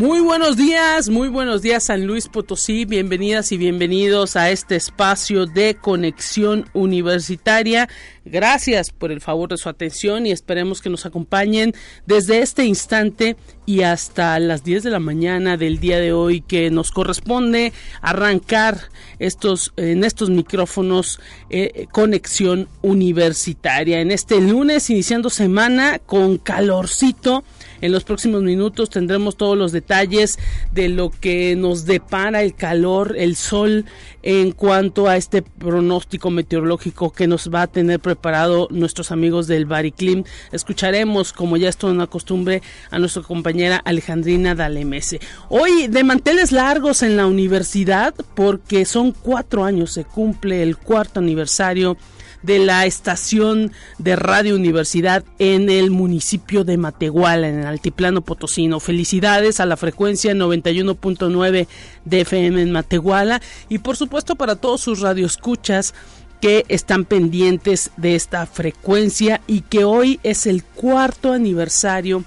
[0.00, 5.44] Muy buenos días, muy buenos días San Luis Potosí, bienvenidas y bienvenidos a este espacio
[5.44, 7.86] de conexión universitaria.
[8.24, 11.74] Gracias por el favor de su atención y esperemos que nos acompañen
[12.06, 13.36] desde este instante
[13.66, 18.88] y hasta las 10 de la mañana del día de hoy que nos corresponde arrancar
[19.18, 27.44] estos en estos micrófonos eh, conexión universitaria en este lunes iniciando semana con calorcito
[27.80, 30.38] en los próximos minutos tendremos todos los detalles
[30.72, 33.84] de lo que nos depara el calor, el sol
[34.22, 39.66] en cuanto a este pronóstico meteorológico que nos va a tener preparado nuestros amigos del
[39.66, 40.24] Bariclim.
[40.52, 45.20] Escucharemos, como ya es toda una costumbre, a nuestra compañera Alejandrina Dalemese.
[45.48, 51.20] Hoy de manteles largos en la universidad porque son cuatro años, se cumple el cuarto
[51.20, 51.96] aniversario
[52.42, 58.80] de la estación de Radio Universidad en el municipio de Matehuala, en el Altiplano Potosino.
[58.80, 61.66] Felicidades a la frecuencia 91.9
[62.04, 65.94] de FM en Matehuala y por supuesto para todos sus radioescuchas
[66.40, 72.24] que están pendientes de esta frecuencia y que hoy es el cuarto aniversario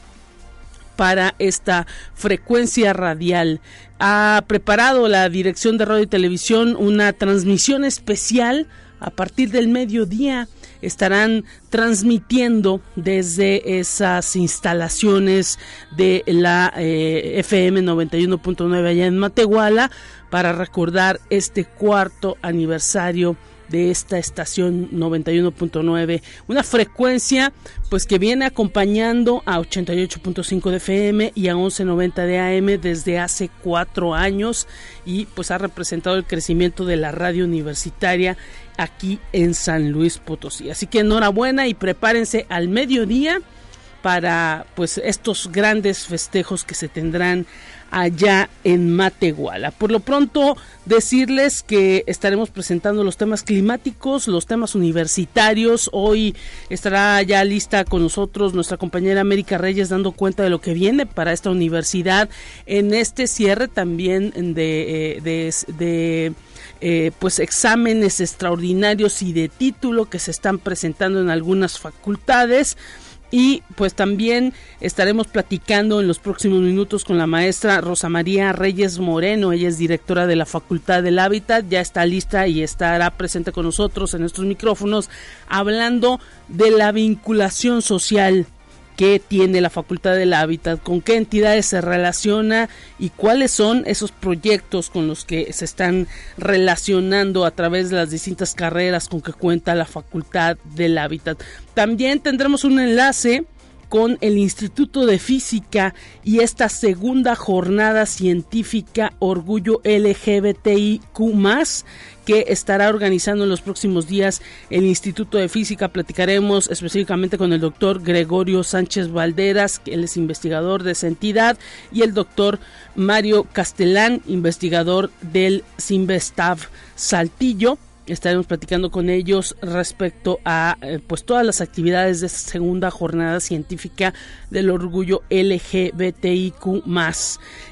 [0.96, 3.60] para esta frecuencia radial.
[4.00, 8.68] Ha preparado la Dirección de Radio y Televisión una transmisión especial
[9.04, 10.48] a partir del mediodía
[10.82, 15.60] estarán transmitiendo desde esas instalaciones
[15.96, 19.92] de la eh, FM 91.9 allá en Matehuala
[20.30, 23.36] para recordar este cuarto aniversario
[23.74, 27.52] de esta estación 91.9, una frecuencia
[27.90, 33.50] pues que viene acompañando a 88.5 de FM y a 11.90 de AM desde hace
[33.64, 34.68] cuatro años
[35.08, 38.38] y pues ha representado el crecimiento de la radio universitaria
[38.78, 40.70] aquí en San Luis Potosí.
[40.70, 43.42] Así que enhorabuena y prepárense al mediodía
[44.04, 47.48] para pues estos grandes festejos que se tendrán
[47.94, 49.70] allá en Matehuala.
[49.70, 55.92] Por lo pronto, decirles que estaremos presentando los temas climáticos, los temas universitarios.
[55.94, 56.36] Hoy
[56.70, 61.06] estará ya lista con nosotros nuestra compañera América Reyes dando cuenta de lo que viene
[61.06, 62.30] para esta universidad
[62.66, 66.32] en este cierre también de, eh,
[66.82, 72.76] eh, pues exámenes extraordinarios y de título que se están presentando en algunas facultades
[73.34, 79.00] y pues también estaremos platicando en los próximos minutos con la maestra Rosa María Reyes
[79.00, 79.52] Moreno.
[79.52, 83.66] Ella es directora de la Facultad del Hábitat, ya está lista y estará presente con
[83.66, 85.10] nosotros en estos micrófonos
[85.50, 88.46] hablando de la vinculación social
[88.96, 94.12] qué tiene la Facultad del Hábitat, con qué entidades se relaciona y cuáles son esos
[94.12, 99.34] proyectos con los que se están relacionando a través de las distintas carreras con que
[99.34, 101.42] cuenta la Facultad del Hábitat.
[101.74, 103.46] También tendremos un enlace
[103.94, 105.94] con el Instituto de Física
[106.24, 111.20] y esta segunda jornada científica Orgullo LGBTIQ
[112.26, 115.88] que estará organizando en los próximos días el Instituto de Física.
[115.88, 121.58] Platicaremos específicamente con el doctor Gregorio Sánchez Valderas, que él es investigador de esa entidad,
[121.92, 122.60] y el doctor
[122.96, 126.60] Mario Castellán, investigador del Simvestav
[126.96, 132.92] Saltillo estaremos platicando con ellos respecto a eh, pues todas las actividades de esta segunda
[132.92, 134.14] jornada científica
[134.50, 136.84] del orgullo LGBTIQ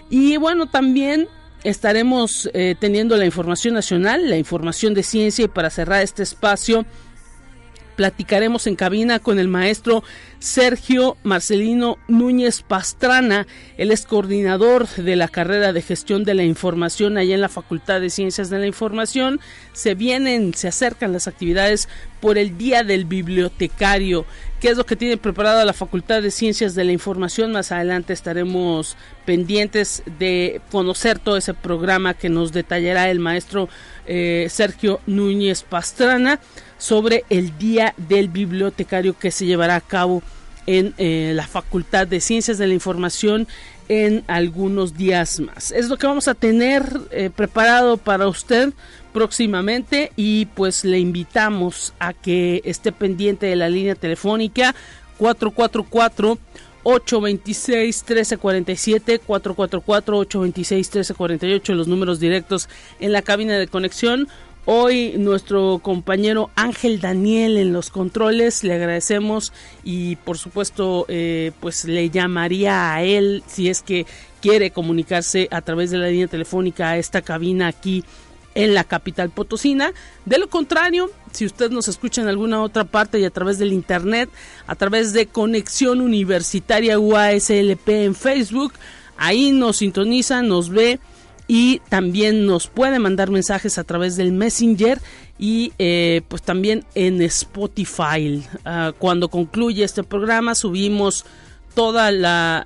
[0.10, 1.28] y bueno también
[1.64, 6.86] estaremos eh, teniendo la información nacional la información de ciencia y para cerrar este espacio
[8.02, 10.04] platicaremos en cabina con el maestro
[10.40, 13.46] Sergio Marcelino Núñez Pastrana.
[13.78, 18.02] Él es coordinador de la carrera de gestión de la información allá en la Facultad
[18.02, 19.40] de Ciencias de la Información.
[19.74, 21.90] Se vienen, se acercan las actividades
[22.22, 24.26] por el Día del Bibliotecario.
[24.62, 27.52] ¿Qué es lo que tiene preparada la Facultad de Ciencias de la Información?
[27.52, 33.70] Más adelante estaremos pendientes de conocer todo ese programa que nos detallará el maestro
[34.06, 36.40] eh, Sergio Núñez Pastrana
[36.78, 40.22] sobre el Día del Bibliotecario que se llevará a cabo
[40.68, 43.48] en eh, la Facultad de Ciencias de la Información
[43.90, 45.72] en algunos días más.
[45.72, 48.74] Es lo que vamos a tener eh, preparado para usted
[49.14, 54.76] próximamente y pues le invitamos a que esté pendiente de la línea telefónica
[55.18, 56.38] 444
[56.84, 62.70] 826 1347 444 826 1348 los números directos
[63.00, 64.28] en la cabina de conexión.
[64.66, 69.54] Hoy nuestro compañero Ángel Daniel en los controles, le agradecemos
[69.84, 74.06] y por supuesto eh, pues le llamaría a él si es que
[74.40, 78.04] quiere comunicarse a través de la línea telefónica a esta cabina aquí
[78.56, 79.94] en la capital potosina.
[80.26, 83.74] De lo contrario, si usted nos escucha en alguna otra parte y a través del
[83.74, 84.30] internet,
[84.68, 88.74] a través de Conexión Universitaria UASLP en Facebook,
[89.18, 91.00] ahí nos sintoniza, nos ve
[91.48, 95.02] y también nos puede mandar mensajes a través del Messenger
[95.38, 98.44] y eh, pues también en Spotify.
[98.64, 101.26] Ah, cuando concluye este programa subimos
[101.74, 102.14] todas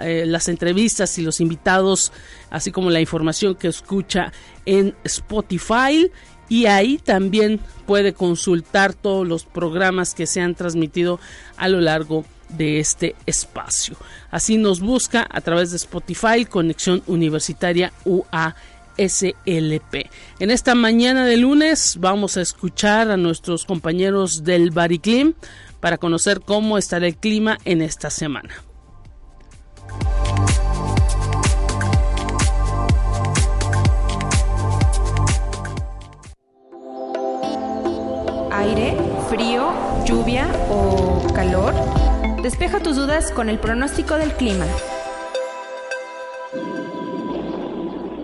[0.01, 2.11] eh, las entrevistas y los invitados,
[2.49, 4.31] así como la información que escucha
[4.65, 6.11] en Spotify
[6.49, 11.19] y ahí también puede consultar todos los programas que se han transmitido
[11.57, 13.95] a lo largo de este espacio.
[14.29, 18.55] Así nos busca a través de Spotify, Conexión Universitaria UA
[18.97, 20.09] SLP.
[20.39, 25.33] En esta mañana de lunes vamos a escuchar a nuestros compañeros del Bariclim
[25.79, 28.53] para conocer cómo estará el clima en esta semana.
[38.65, 38.97] Aire,
[39.29, 39.71] frío,
[40.05, 41.73] lluvia o calor.
[42.41, 44.65] Despeja tus dudas con el pronóstico del clima.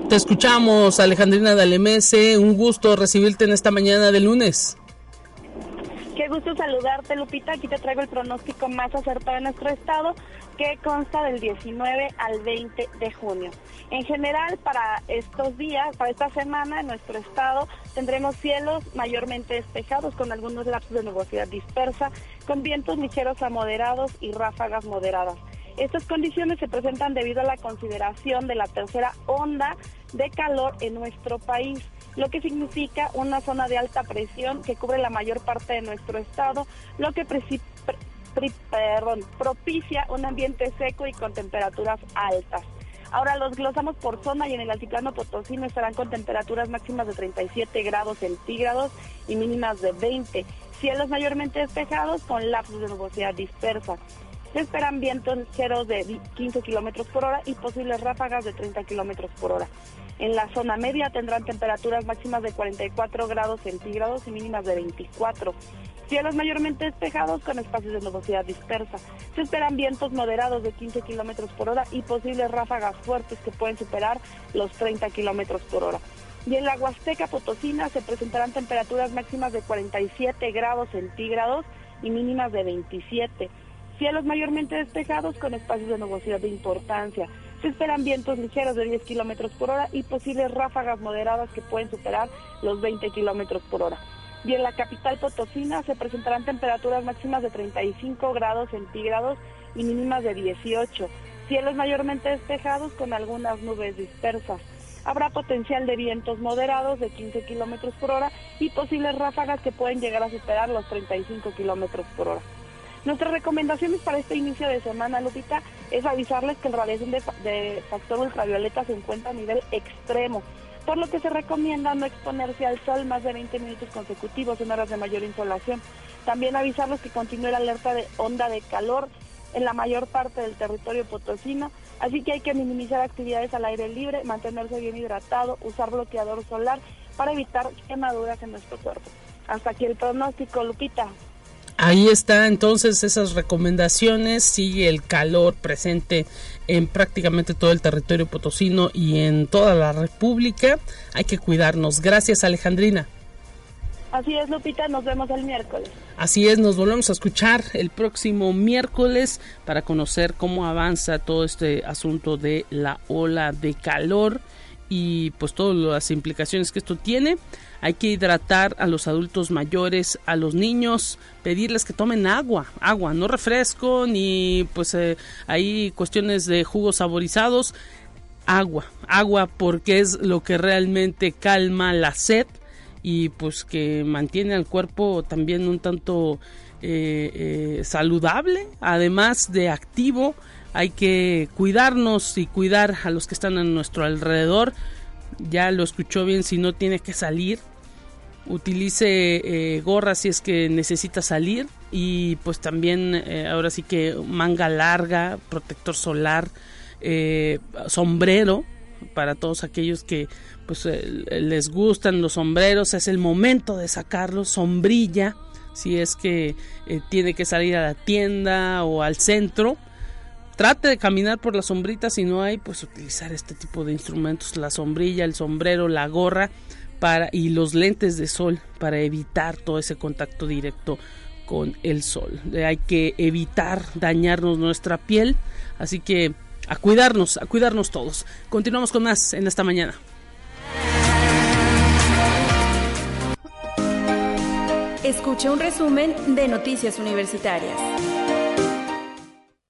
[0.09, 2.39] Te escuchamos, Alejandrina Dalemese.
[2.39, 4.77] Un gusto recibirte en esta mañana de lunes.
[6.21, 7.53] Qué gusto saludarte, Lupita.
[7.53, 10.13] Aquí te traigo el pronóstico más acertado de nuestro estado,
[10.56, 13.50] que consta del 19 al 20 de junio.
[13.89, 20.13] En general, para estos días, para esta semana, en nuestro estado tendremos cielos mayormente despejados,
[20.13, 22.12] con algunos lapsos de nubosidad dispersa,
[22.45, 25.39] con vientos ligeros a moderados y ráfagas moderadas.
[25.77, 29.75] Estas condiciones se presentan debido a la consideración de la tercera onda
[30.13, 31.80] de calor en nuestro país,
[32.16, 36.18] lo que significa una zona de alta presión que cubre la mayor parte de nuestro
[36.18, 36.68] estado,
[36.98, 37.25] lo que
[39.38, 42.63] propicia un ambiente seco y con temperaturas altas.
[43.12, 47.13] Ahora los glosamos por zona y en el altiplano potosino estarán con temperaturas máximas de
[47.13, 48.92] 37 grados centígrados
[49.28, 50.46] y mínimas de 20.
[50.80, 53.98] Cielos mayormente despejados con lapsos de nubosidad dispersa.
[54.53, 59.31] Se esperan vientos ligeros de 15 kilómetros por hora y posibles ráfagas de 30 kilómetros
[59.39, 59.68] por hora.
[60.19, 65.53] En la zona media tendrán temperaturas máximas de 44 grados centígrados y mínimas de 24.
[66.09, 68.98] Cielos mayormente despejados con espacios de nubosidad dispersa.
[69.33, 73.77] Se esperan vientos moderados de 15 kilómetros por hora y posibles ráfagas fuertes que pueden
[73.77, 74.19] superar
[74.53, 76.00] los 30 kilómetros por hora.
[76.45, 81.65] Y en la Huasteca Potosina se presentarán temperaturas máximas de 47 grados centígrados
[82.03, 83.50] y mínimas de 27.
[83.97, 87.27] Cielos mayormente despejados con espacios de nubosidad de importancia.
[87.61, 91.89] Se esperan vientos ligeros de 10 kilómetros por hora y posibles ráfagas moderadas que pueden
[91.91, 92.27] superar
[92.63, 93.97] los 20 kilómetros por hora.
[94.43, 99.38] Y en la capital Potosina se presentarán temperaturas máximas de 35 grados centígrados
[99.75, 101.07] y mínimas de 18.
[101.47, 104.61] Cielos mayormente despejados con algunas nubes dispersas.
[105.03, 109.99] Habrá potencial de vientos moderados de 15 kilómetros por hora y posibles ráfagas que pueden
[109.99, 112.41] llegar a superar los 35 kilómetros por hora.
[113.03, 118.19] Nuestras recomendaciones para este inicio de semana, Lupita, es avisarles que el radiación de, factor
[118.19, 120.44] ultravioleta se encuentra a nivel extremo,
[120.86, 124.71] por lo que se recomienda no exponerse al sol más de 20 minutos consecutivos en
[124.71, 125.81] horas de mayor insolación.
[126.25, 129.09] También avisarles que continúe la alerta de onda de calor
[129.56, 133.89] en la mayor parte del territorio potosino, así que hay que minimizar actividades al aire
[133.89, 136.79] libre, mantenerse bien hidratado, usar bloqueador solar
[137.17, 139.10] para evitar quemaduras en nuestro cuerpo.
[139.48, 141.08] Hasta aquí el pronóstico, Lupita.
[141.83, 146.27] Ahí está entonces esas recomendaciones, sigue el calor presente
[146.67, 150.77] en prácticamente todo el territorio potosino y en toda la República.
[151.15, 152.01] Hay que cuidarnos.
[152.01, 153.07] Gracias Alejandrina.
[154.11, 155.89] Así es, Lupita, nos vemos el miércoles.
[156.17, 161.83] Así es, nos volvemos a escuchar el próximo miércoles para conocer cómo avanza todo este
[161.83, 164.39] asunto de la ola de calor
[164.88, 167.38] y pues todas las implicaciones que esto tiene.
[167.81, 173.13] Hay que hidratar a los adultos mayores, a los niños, pedirles que tomen agua, agua,
[173.15, 177.73] no refresco ni pues eh, hay cuestiones de jugos saborizados,
[178.45, 182.45] agua, agua porque es lo que realmente calma la sed
[183.03, 186.39] y pues que mantiene al cuerpo también un tanto
[186.83, 190.35] eh, eh, saludable, además de activo.
[190.73, 194.73] Hay que cuidarnos y cuidar a los que están a nuestro alrededor.
[195.38, 197.59] Ya lo escuchó bien, si no tiene que salir,
[198.48, 204.15] utilice eh, gorra si es que necesita salir y pues también eh, ahora sí que
[204.25, 206.48] manga larga, protector solar,
[207.01, 208.63] eh, sombrero
[209.13, 210.27] para todos aquellos que
[210.67, 215.36] pues les gustan los sombreros, es el momento de sacarlos, sombrilla,
[215.74, 216.55] si es que
[217.10, 219.75] tiene que salir a la tienda o al centro,
[220.55, 224.55] trate de caminar por la sombrita, si no hay, pues utilizar este tipo de instrumentos,
[224.55, 226.51] la sombrilla, el sombrero, la gorra
[227.01, 231.00] para y los lentes de sol para evitar todo ese contacto directo
[231.48, 232.39] con el sol.
[232.53, 235.36] Hay que evitar dañarnos nuestra piel,
[235.79, 236.34] así que
[236.67, 238.27] a cuidarnos, a cuidarnos todos.
[238.50, 239.96] Continuamos con más en esta mañana.
[245.03, 247.75] Escucha un resumen de Noticias Universitarias.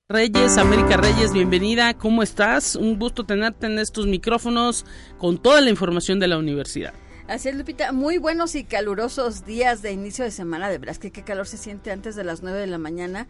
[0.09, 1.93] Reyes, América Reyes, bienvenida.
[1.93, 2.75] ¿Cómo estás?
[2.75, 4.85] Un gusto tenerte en estos micrófonos
[5.17, 6.93] con toda la información de la universidad.
[7.27, 7.91] Así es, Lupita.
[7.91, 10.69] Muy buenos y calurosos días de inicio de semana.
[10.69, 13.27] De verdad que qué calor se siente antes de las 9 de la mañana.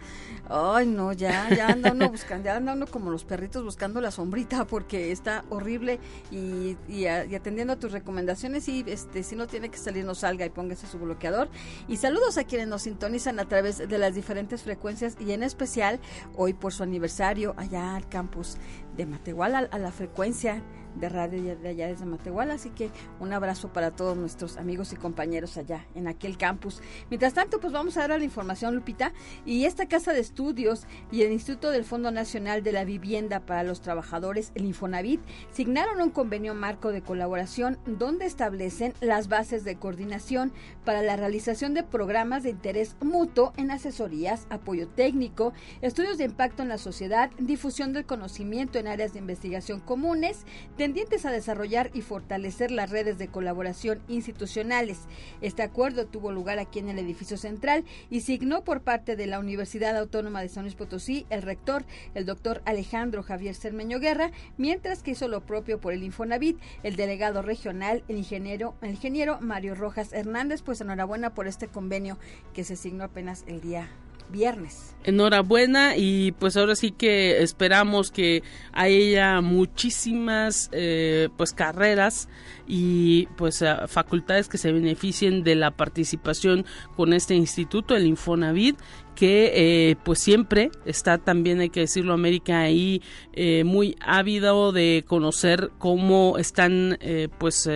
[0.49, 4.09] Ay, no, ya, ya anda uno buscando, ya anda uno como los perritos buscando la
[4.09, 5.99] sombrita porque está horrible
[6.31, 10.45] y, y, atendiendo a tus recomendaciones y este, si no tiene que salir, no salga
[10.45, 11.49] y póngase su bloqueador.
[11.87, 15.99] Y saludos a quienes nos sintonizan a través de las diferentes frecuencias y en especial
[16.35, 18.57] hoy por su aniversario allá al campus
[18.95, 20.61] de Matehuala, a la frecuencia
[20.95, 24.95] de radio de allá desde Matehuala, así que un abrazo para todos nuestros amigos y
[24.95, 26.81] compañeros allá en aquel campus.
[27.09, 29.13] Mientras tanto, pues vamos a dar la información, Lupita,
[29.45, 33.63] y esta Casa de Estudios y el Instituto del Fondo Nacional de la Vivienda para
[33.63, 35.21] los Trabajadores, el Infonavit,
[35.51, 40.51] signaron un convenio marco de colaboración donde establecen las bases de coordinación
[40.85, 46.63] para la realización de programas de interés mutuo en asesorías, apoyo técnico, estudios de impacto
[46.63, 50.45] en la sociedad, difusión del conocimiento áreas de investigación comunes,
[50.77, 54.99] tendientes a desarrollar y fortalecer las redes de colaboración institucionales.
[55.41, 59.39] Este acuerdo tuvo lugar aquí en el edificio central y signó por parte de la
[59.39, 65.03] Universidad Autónoma de San Luis Potosí el rector, el doctor Alejandro Javier Cermeño Guerra, mientras
[65.03, 69.75] que hizo lo propio por el Infonavit, el delegado regional, el ingeniero, el ingeniero Mario
[69.75, 70.61] Rojas Hernández.
[70.61, 72.17] Pues enhorabuena por este convenio
[72.53, 73.89] que se signó apenas el día
[74.31, 74.95] viernes.
[75.03, 82.29] Enhorabuena y pues ahora sí que esperamos que haya muchísimas eh, pues carreras
[82.67, 88.77] y pues facultades que se beneficien de la participación con este instituto, el Infonavit,
[89.15, 89.51] que
[89.91, 93.01] eh, pues siempre está también, hay que decirlo, América ahí
[93.33, 96.97] eh, muy ávido de conocer cómo están
[97.37, 97.69] pues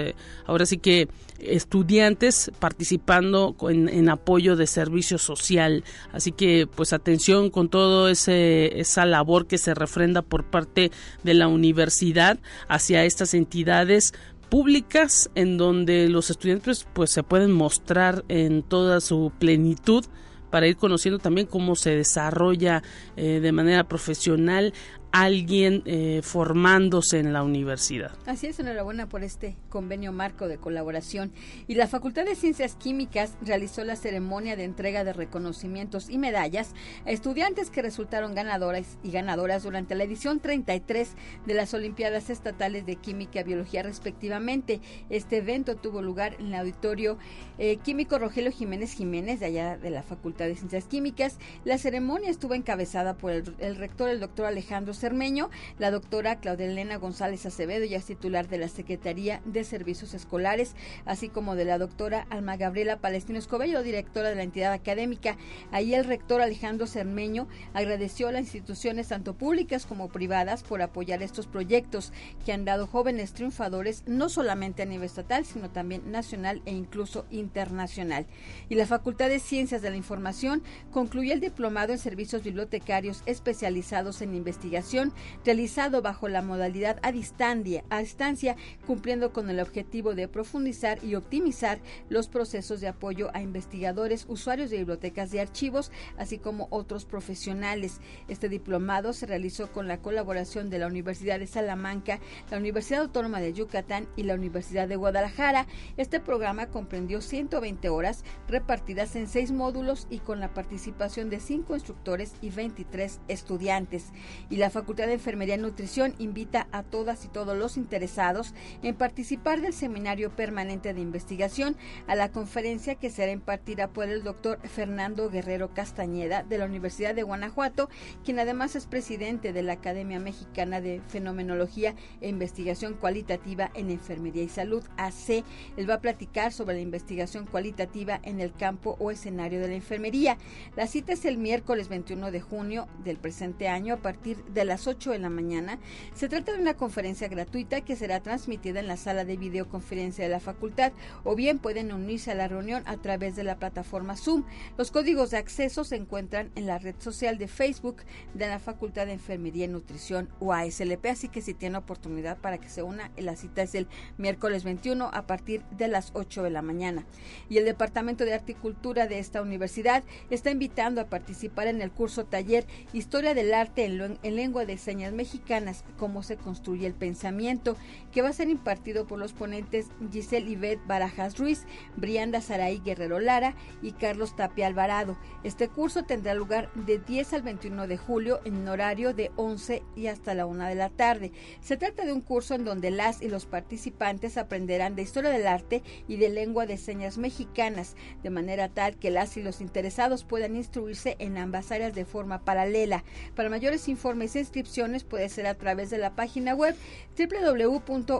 [0.45, 1.07] ahora sí que
[1.39, 5.83] estudiantes participando en, apoyo de servicio social.
[6.11, 10.91] Así que pues atención con todo ese esa labor que se refrenda por parte
[11.23, 14.13] de la universidad hacia estas entidades
[14.49, 20.05] públicas en donde los estudiantes pues se pueden mostrar en toda su plenitud
[20.55, 22.81] para ir conociendo también cómo se desarrolla
[23.17, 24.73] eh, de manera profesional
[25.15, 28.11] alguien eh, formándose en la universidad.
[28.25, 31.31] Así es, enhorabuena por este convenio marco de colaboración.
[31.67, 36.73] Y la Facultad de Ciencias Químicas realizó la ceremonia de entrega de reconocimientos y medallas
[37.05, 41.13] a estudiantes que resultaron ganadoras y ganadoras durante la edición 33
[41.45, 44.81] de las Olimpiadas Estatales de Química y Biología respectivamente.
[45.09, 47.17] Este evento tuvo lugar en el auditorio
[47.57, 51.37] eh, químico Rogelio Jiménez Jiménez, de allá de la Facultad de Ciencias Químicas.
[51.63, 56.65] La ceremonia estuvo encabezada por el, el rector, el doctor Alejandro Cermeño, la doctora Claudia
[56.65, 61.63] Elena González Acevedo, ya es titular de la Secretaría de Servicios Escolares, así como de
[61.63, 65.37] la doctora Alma Gabriela Palestino Escobedo, directora de la entidad académica.
[65.71, 71.21] Ahí el rector Alejandro Cermeño agradeció a las instituciones tanto públicas como privadas por apoyar
[71.21, 72.11] estos proyectos
[72.43, 77.27] que han dado jóvenes triunfadores no solamente a nivel estatal, sino también nacional e incluso
[77.29, 78.25] internacional.
[78.69, 84.23] Y la Facultad de Ciencias de la Información concluyó el diplomado en servicios bibliotecarios especializados
[84.23, 84.94] en investigación
[85.43, 91.15] realizado bajo la modalidad a distancia, a distancia, cumpliendo con el objetivo de profundizar y
[91.15, 97.05] optimizar los procesos de apoyo a investigadores, usuarios de bibliotecas de archivos, así como otros
[97.05, 97.99] profesionales.
[98.27, 103.39] Este diplomado se realizó con la colaboración de la Universidad de Salamanca, la Universidad Autónoma
[103.39, 105.67] de Yucatán y la Universidad de Guadalajara.
[105.97, 111.75] Este programa comprendió 120 horas repartidas en seis módulos y con la participación de cinco
[111.75, 114.11] instructores y 23 estudiantes.
[114.49, 118.53] Y la Facultad de Enfermería y Nutrición invita a todas y todos los interesados
[118.83, 121.77] en participar del Seminario Permanente de Investigación
[122.07, 127.15] a la conferencia que será impartida por el doctor Fernando Guerrero Castañeda de la Universidad
[127.15, 127.89] de Guanajuato,
[128.25, 134.43] quien además es presidente de la Academia Mexicana de Fenomenología e Investigación Cualitativa en Enfermería
[134.43, 135.45] y Salud, AC.
[135.77, 139.75] Él va a platicar sobre la investigación cualitativa en el campo o escenario de la
[139.75, 140.37] enfermería.
[140.75, 144.67] La cita es el miércoles 21 de junio del presente año a partir de a
[144.67, 145.79] las 8 de la mañana.
[146.13, 150.29] Se trata de una conferencia gratuita que será transmitida en la sala de videoconferencia de
[150.29, 150.91] la facultad
[151.23, 154.43] o bien pueden unirse a la reunión a través de la plataforma Zoom.
[154.77, 158.03] Los códigos de acceso se encuentran en la red social de Facebook
[158.33, 162.69] de la Facultad de Enfermería y Nutrición UASLP, así que si tiene oportunidad para que
[162.69, 166.61] se una, la cita es el miércoles 21 a partir de las 8 de la
[166.61, 167.05] mañana.
[167.49, 172.25] Y el Departamento de Articultura de esta universidad está invitando a participar en el curso
[172.25, 177.75] taller Historia del Arte en, Lengua de Señas Mexicanas, cómo se construye el pensamiento,
[178.13, 181.65] que va a ser impartido por los ponentes Giselle Yvette Barajas Ruiz,
[181.97, 185.17] Brianda Saraí Guerrero Lara y Carlos Tapia Alvarado.
[185.43, 190.07] Este curso tendrá lugar de 10 al 21 de julio en horario de 11 y
[190.07, 191.31] hasta la 1 de la tarde.
[191.61, 195.47] Se trata de un curso en donde las y los participantes aprenderán de historia del
[195.47, 200.23] arte y de lengua de señas mexicanas, de manera tal que las y los interesados
[200.23, 203.03] puedan instruirse en ambas áreas de forma paralela.
[203.35, 206.75] Para mayores informes e inscripciones puede ser a través de la página web
[207.17, 208.15] www.uaslp.mx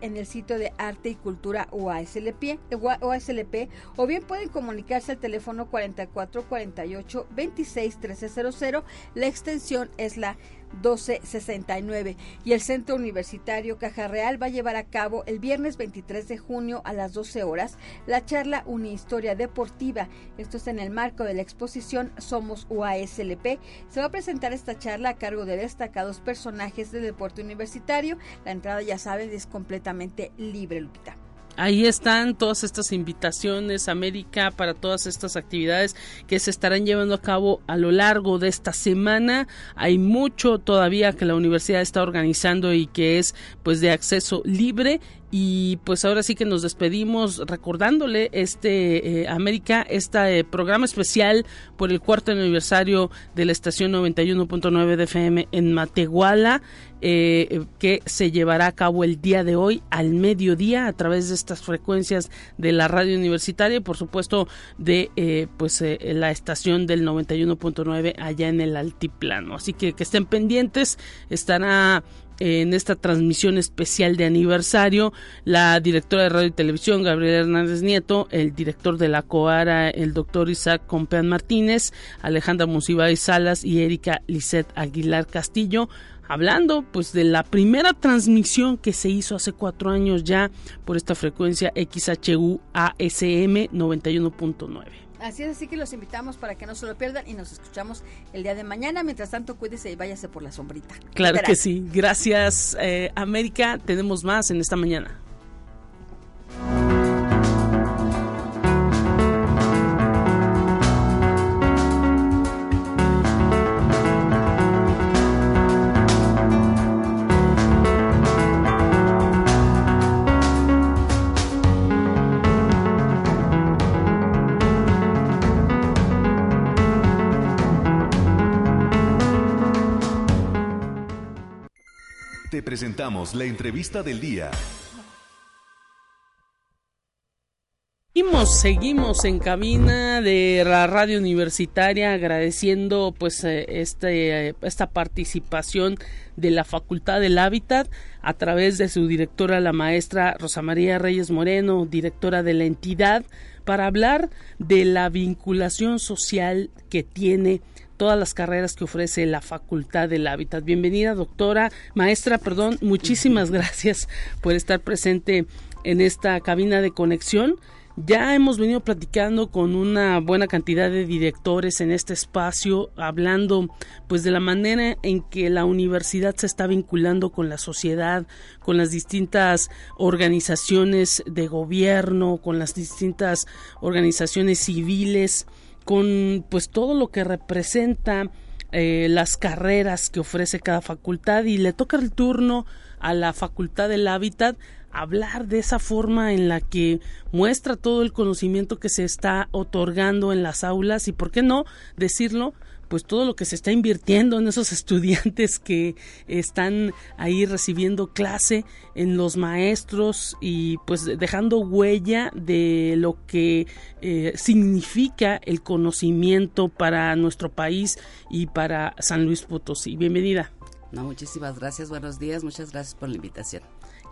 [0.00, 5.70] en el sitio de Arte y Cultura UASLP, UASLP o bien pueden comunicarse al teléfono
[5.70, 8.84] 44 48 26 1300.
[9.14, 10.36] La extensión es la
[10.74, 16.28] 1269 y el Centro Universitario Caja Real va a llevar a cabo el viernes 23
[16.28, 20.08] de junio a las 12 horas la charla Historia Deportiva.
[20.38, 23.58] Esto es en el marco de la exposición Somos UASLP.
[23.88, 28.18] Se va a presentar esta charla a cargo de destacados personajes del deporte universitario.
[28.44, 31.23] La entrada, ya saben, es completamente libre, Lupita.
[31.56, 35.94] Ahí están todas estas invitaciones, América, para todas estas actividades
[36.26, 39.46] que se estarán llevando a cabo a lo largo de esta semana.
[39.76, 45.00] Hay mucho todavía que la universidad está organizando y que es pues de acceso libre
[45.30, 51.44] y pues ahora sí que nos despedimos recordándole este eh, América, este programa especial
[51.76, 56.62] por el cuarto aniversario de la estación 91.9 de FM en Matehuala,
[57.00, 61.34] eh, que se llevará a cabo el día de hoy al mediodía a través de
[61.34, 67.06] estas frecuencias de la radio universitaria y por supuesto de eh, pues la estación del
[67.06, 69.56] 91.9 allá en el altiplano.
[69.56, 72.04] Así que que estén pendientes, estará
[72.38, 75.12] en esta transmisión especial de aniversario,
[75.44, 80.14] la directora de radio y televisión, Gabriela Hernández Nieto, el director de la COARA, el
[80.14, 82.66] doctor Isaac Compeán Martínez, Alejandra
[83.10, 85.88] y Salas y Erika Lisset Aguilar Castillo,
[86.28, 90.50] hablando pues de la primera transmisión que se hizo hace cuatro años ya
[90.84, 95.03] por esta frecuencia XHU ASM 91.9.
[95.24, 98.02] Así es, así que los invitamos para que no se lo pierdan y nos escuchamos
[98.34, 99.02] el día de mañana.
[99.02, 100.94] Mientras tanto, cuídese y váyase por la sombrita.
[101.14, 101.82] Claro que sí.
[101.90, 103.78] Gracias, eh, América.
[103.78, 105.23] Tenemos más en esta mañana.
[132.62, 134.50] Presentamos la entrevista del día.
[138.14, 145.96] Seguimos, seguimos en cabina de la radio universitaria agradeciendo pues eh, este, esta participación
[146.36, 147.90] de la Facultad del Hábitat
[148.22, 153.24] a través de su directora la maestra Rosa María Reyes Moreno, directora de la entidad,
[153.64, 157.62] para hablar de la vinculación social que tiene
[157.96, 160.64] todas las carreras que ofrece la Facultad del Hábitat.
[160.64, 164.08] Bienvenida, doctora, maestra, perdón, muchísimas gracias
[164.40, 165.46] por estar presente
[165.84, 167.56] en esta cabina de conexión.
[167.96, 173.68] Ya hemos venido platicando con una buena cantidad de directores en este espacio, hablando
[174.08, 178.26] pues de la manera en que la universidad se está vinculando con la sociedad,
[178.58, 183.46] con las distintas organizaciones de gobierno, con las distintas
[183.80, 185.46] organizaciones civiles
[185.84, 188.30] con pues todo lo que representa
[188.72, 192.66] eh, las carreras que ofrece cada facultad y le toca el turno
[192.98, 194.56] a la facultad del hábitat
[194.90, 197.00] hablar de esa forma en la que
[197.32, 201.64] muestra todo el conocimiento que se está otorgando en las aulas y por qué no
[201.96, 202.54] decirlo
[202.88, 208.64] pues todo lo que se está invirtiendo en esos estudiantes que están ahí recibiendo clase
[208.94, 213.66] en los maestros y pues dejando huella de lo que
[214.00, 217.98] eh, significa el conocimiento para nuestro país
[218.30, 219.96] y para San Luis Potosí.
[219.96, 220.52] Bienvenida.
[220.92, 223.62] No, muchísimas gracias, buenos días, muchas gracias por la invitación.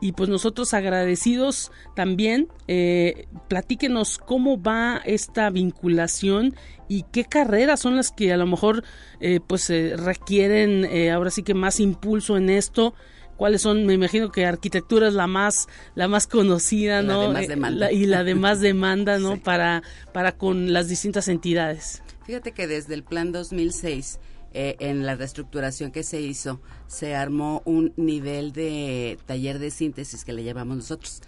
[0.03, 6.57] Y pues nosotros agradecidos también, eh, platíquenos cómo va esta vinculación
[6.88, 8.83] y qué carreras son las que a lo mejor
[9.21, 12.95] eh, pues requieren eh, ahora sí que más impulso en esto.
[13.37, 17.47] Cuáles son me imagino que arquitectura es la más la más conocida no eh,
[17.93, 22.03] y la de más demanda no para para con las distintas entidades.
[22.27, 24.19] Fíjate que desde el plan 2006
[24.55, 30.25] eh, en la reestructuración que se hizo, se armó un nivel de taller de síntesis
[30.25, 31.23] que le llamamos nosotros.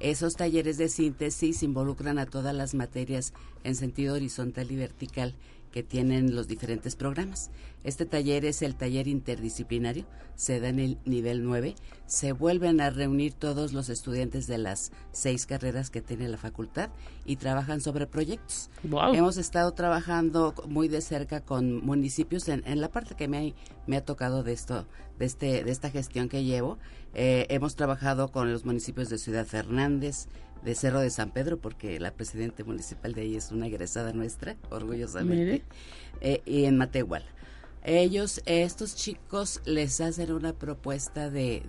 [0.00, 5.34] Esos talleres de síntesis involucran a todas las materias en sentido horizontal y vertical
[5.70, 7.50] que tienen los diferentes programas.
[7.84, 10.04] Este taller es el taller interdisciplinario,
[10.40, 11.74] se da en el nivel 9.
[12.06, 16.88] Se vuelven a reunir todos los estudiantes de las seis carreras que tiene la facultad
[17.26, 18.70] y trabajan sobre proyectos.
[18.82, 23.54] Hemos estado trabajando muy de cerca con municipios en, la parte que me,
[23.86, 24.86] me ha tocado de esto,
[25.18, 26.78] de, este, de esta gestión que llevo.
[27.12, 30.26] Eh, hemos trabajado con los municipios de Ciudad Fernández,
[30.62, 34.56] de Cerro de San Pedro, porque la presidenta municipal de ahí es una egresada nuestra,
[34.70, 35.62] orgullosamente,
[36.20, 37.26] eh, y en Matehuala.
[37.82, 41.62] Ellos, estos chicos, les hacen una propuesta de,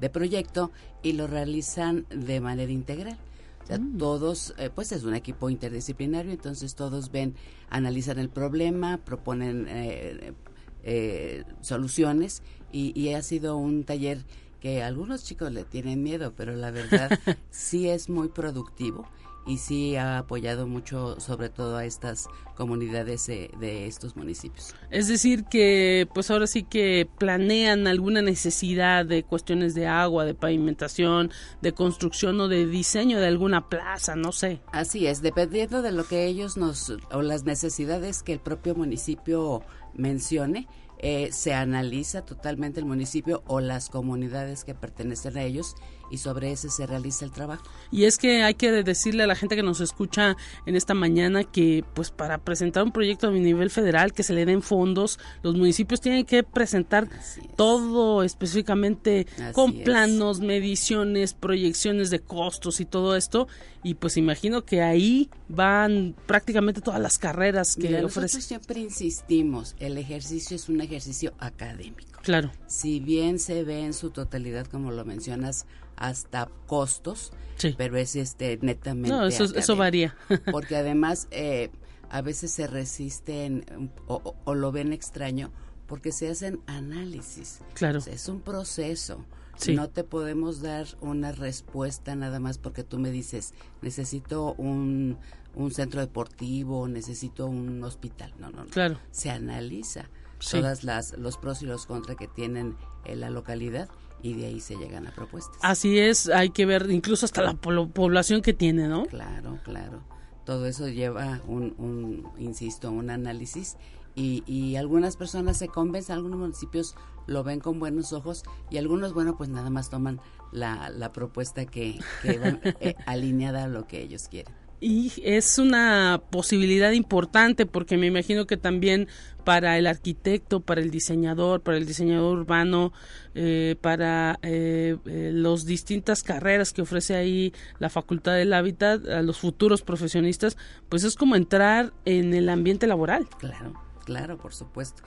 [0.00, 0.70] de, proyecto
[1.02, 3.18] y lo realizan de manera integral.
[3.62, 3.98] O sea, mm.
[3.98, 7.34] todos, eh, pues es un equipo interdisciplinario, entonces todos ven,
[7.68, 14.24] analizan el problema, proponen eh, soluciones y, y ha sido un taller
[14.60, 17.10] que algunos chicos le tienen miedo, pero la verdad
[17.50, 19.08] sí es muy productivo
[19.46, 24.74] y sí ha apoyado mucho sobre todo a estas comunidades eh, de estos municipios.
[24.90, 30.34] Es decir que pues ahora sí que planean alguna necesidad de cuestiones de agua, de
[30.34, 31.30] pavimentación,
[31.62, 34.60] de construcción o de diseño de alguna plaza, no sé.
[34.72, 39.62] Así es, dependiendo de lo que ellos nos o las necesidades que el propio municipio
[39.94, 40.68] mencione,
[41.02, 45.76] eh, se analiza totalmente el municipio o las comunidades que pertenecen a ellos
[46.10, 47.64] y sobre ese se realiza el trabajo.
[47.90, 51.44] Y es que hay que decirle a la gente que nos escucha en esta mañana
[51.44, 55.56] que pues para presentar un proyecto a nivel federal que se le den fondos, los
[55.56, 57.08] municipios tienen que presentar
[57.56, 63.48] todo específicamente con planos, mediciones, proyecciones de costos y todo esto
[63.82, 68.20] y pues imagino que ahí van prácticamente todas las carreras que Mira, ofrece.
[68.20, 72.20] Nosotros siempre insistimos, el ejercicio es un ejercicio académico.
[72.22, 72.52] Claro.
[72.66, 75.66] Si bien se ve en su totalidad, como lo mencionas,
[76.00, 77.32] hasta costos,
[77.76, 79.10] pero es este netamente.
[79.10, 80.16] No, eso, eso varía.
[80.50, 81.70] porque además eh,
[82.08, 85.52] a veces se resisten o, lo ven extraño
[85.86, 87.60] porque se hacen análisis.
[87.74, 88.00] Claro.
[88.04, 89.24] es un proceso.
[89.68, 95.18] No te podemos dar una respuesta nada más porque tú me dices, necesito un,
[95.54, 98.32] un centro deportivo, necesito un hospital.
[98.38, 98.70] No, no, no.
[98.70, 98.98] Claro.
[99.10, 100.08] Se analiza
[100.50, 103.90] todas las los pros y los contras que tienen en la localidad
[104.22, 105.58] y de ahí se llegan a propuestas.
[105.62, 109.06] Así es, hay que ver incluso hasta la población que tiene, ¿no?
[109.06, 110.02] Claro, claro.
[110.44, 113.76] Todo eso lleva un, un insisto, un análisis
[114.14, 119.14] y, y, algunas personas se convencen, algunos municipios lo ven con buenos ojos y algunos,
[119.14, 123.86] bueno, pues nada más toman la, la propuesta que, que va eh, alineada a lo
[123.86, 124.52] que ellos quieren.
[124.80, 129.08] Y es una posibilidad importante porque me imagino que también
[129.44, 132.92] para el arquitecto, para el diseñador, para el diseñador urbano,
[133.34, 139.22] eh, para eh, eh, las distintas carreras que ofrece ahí la Facultad del Hábitat, a
[139.22, 140.56] los futuros profesionistas,
[140.88, 143.28] pues es como entrar en el ambiente laboral.
[143.38, 145.02] Claro, claro, por supuesto.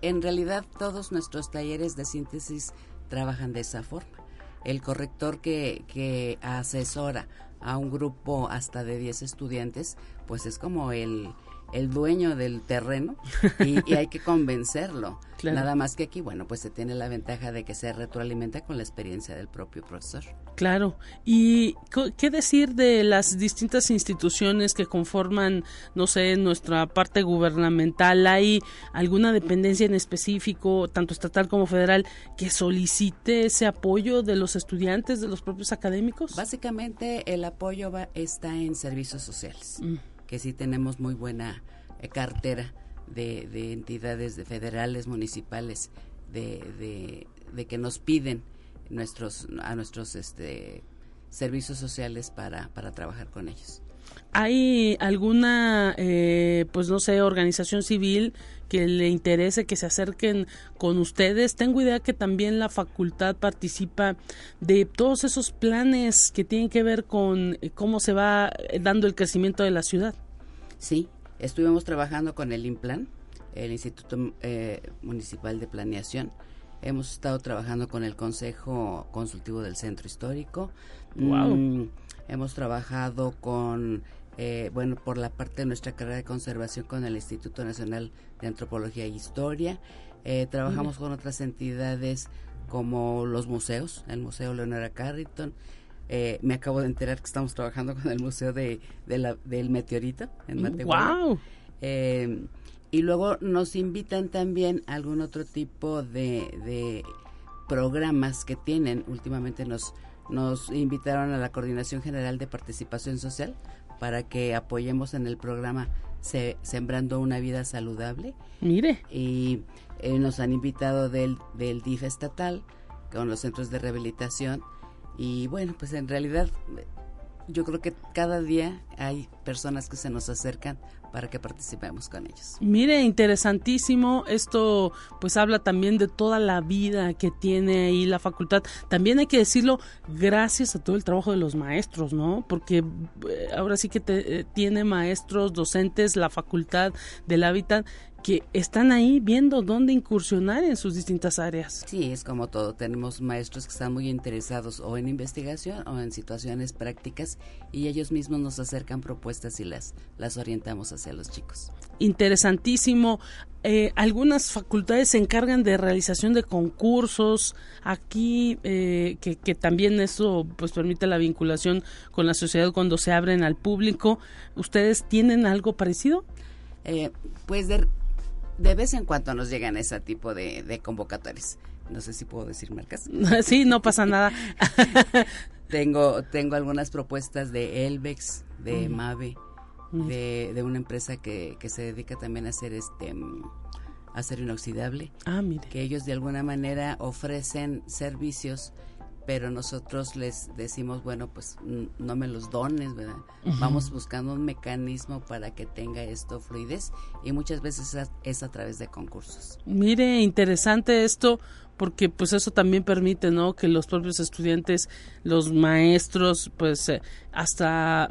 [0.00, 2.72] En realidad todos nuestros talleres de síntesis
[3.08, 4.18] trabajan de esa forma.
[4.64, 7.26] El corrector que, que asesora
[7.64, 9.96] a un grupo hasta de 10 estudiantes,
[10.26, 11.28] pues es como el,
[11.72, 13.16] el dueño del terreno
[13.58, 15.18] y, hay que convencerlo.
[15.42, 18.76] Nada más que aquí, bueno, pues se tiene la ventaja de que se retroalimenta con
[18.76, 20.22] la experiencia del propio profesor.
[20.54, 20.96] Claro.
[21.24, 21.74] ¿Y
[22.16, 25.64] qué decir de las distintas instituciones que conforman,
[25.96, 28.26] no sé, nuestra parte gubernamental?
[28.28, 28.60] ¿Hay
[28.92, 32.06] alguna dependencia en específico, tanto estatal como federal,
[32.36, 36.36] que solicite ese apoyo de los estudiantes, de los propios académicos?
[36.36, 39.78] Básicamente el apoyo va, está en servicios sociales.
[39.82, 41.62] Mm que sí tenemos muy buena
[42.00, 42.72] eh, cartera
[43.06, 45.90] de, entidades de federales, municipales,
[46.32, 48.42] de, de, que nos piden
[48.88, 50.84] nuestros a nuestros este
[51.28, 53.81] servicios sociales para, para trabajar con ellos.
[54.32, 58.32] ¿Hay alguna, eh, pues no sé, organización civil
[58.68, 60.46] que le interese que se acerquen
[60.78, 61.54] con ustedes?
[61.54, 64.16] Tengo idea que también la facultad participa
[64.60, 69.14] de todos esos planes que tienen que ver con eh, cómo se va dando el
[69.14, 70.14] crecimiento de la ciudad.
[70.78, 73.08] Sí, estuvimos trabajando con el IMPLAN,
[73.54, 76.32] el Instituto eh, Municipal de Planeación,
[76.84, 80.72] Hemos estado trabajando con el Consejo Consultivo del Centro Histórico.
[81.14, 81.54] Wow.
[81.54, 81.90] Mm,
[82.28, 84.02] hemos trabajado con,
[84.38, 88.46] eh, bueno, por la parte de nuestra carrera de conservación con el Instituto Nacional de
[88.48, 89.78] Antropología e Historia.
[90.24, 92.28] Eh, trabajamos con otras entidades
[92.68, 95.52] como los museos, el Museo Leonora Carrington.
[96.08, 99.70] Eh, me acabo de enterar que estamos trabajando con el Museo de, de la- del
[99.70, 101.16] Meteorito en Matehuala.
[101.24, 101.38] Wow.
[101.80, 102.44] Eh,
[102.90, 107.02] y luego nos invitan también a algún otro tipo de, de
[107.68, 109.04] programas que tienen.
[109.08, 109.94] Últimamente nos,
[110.30, 113.54] nos invitaron a la Coordinación General de Participación Social
[114.00, 115.88] para que apoyemos en el programa
[116.20, 118.34] Se- Sembrando una Vida Saludable.
[118.60, 119.02] Mire.
[119.10, 119.62] Y
[120.00, 122.62] eh, nos han invitado del, del DIF estatal
[123.12, 124.62] con los centros de rehabilitación.
[125.18, 126.86] Y bueno, pues en realidad eh,
[127.48, 130.78] yo creo que cada día hay personas que se nos acercan
[131.12, 132.56] para que participemos con ellos.
[132.60, 134.24] Mire, interesantísimo.
[134.28, 138.62] Esto pues habla también de toda la vida que tiene ahí la facultad.
[138.88, 142.44] También hay que decirlo gracias a todo el trabajo de los maestros, ¿no?
[142.48, 146.92] Porque eh, ahora sí que te- eh, tiene maestros, docentes, la facultad
[147.26, 147.86] del hábitat
[148.22, 151.84] que están ahí viendo dónde incursionar en sus distintas áreas.
[151.86, 152.74] Sí, es como todo.
[152.74, 157.38] Tenemos maestros que están muy interesados o en investigación o en situaciones prácticas
[157.72, 161.72] y ellos mismos nos acercan propuestas y las, las orientamos hacia los chicos.
[161.98, 163.20] interesantísimo.
[163.64, 167.54] Eh, algunas facultades se encargan de realización de concursos.
[167.82, 173.12] Aquí, eh, que, que también eso pues permite la vinculación con la sociedad cuando se
[173.12, 174.18] abren al público.
[174.56, 176.24] ¿Ustedes tienen algo parecido?
[176.84, 177.10] Eh,
[177.46, 177.86] pues de,
[178.58, 181.58] de vez en cuando nos llegan ese tipo de, de convocatorias.
[181.90, 183.08] No sé si puedo decir marcas.
[183.42, 184.32] sí, no pasa nada.
[185.68, 189.38] Tengo, tengo algunas propuestas de Elvex, de Mave,
[189.90, 193.14] de, de una empresa que, que se dedica también a hacer este
[194.14, 195.66] acero inoxidable, ah, mire.
[195.70, 198.74] que ellos de alguna manera ofrecen servicios,
[199.26, 201.56] pero nosotros les decimos, bueno, pues
[201.98, 203.16] no me los dones, ¿verdad?
[203.60, 206.92] Vamos buscando un mecanismo para que tenga esto fluidez
[207.24, 209.58] y muchas veces es a, es a través de concursos.
[209.64, 211.40] Mire, interesante esto
[211.82, 213.54] porque pues eso también permite, ¿no?
[213.54, 214.88] Que los propios estudiantes,
[215.24, 218.08] los maestros, pues eh, hasta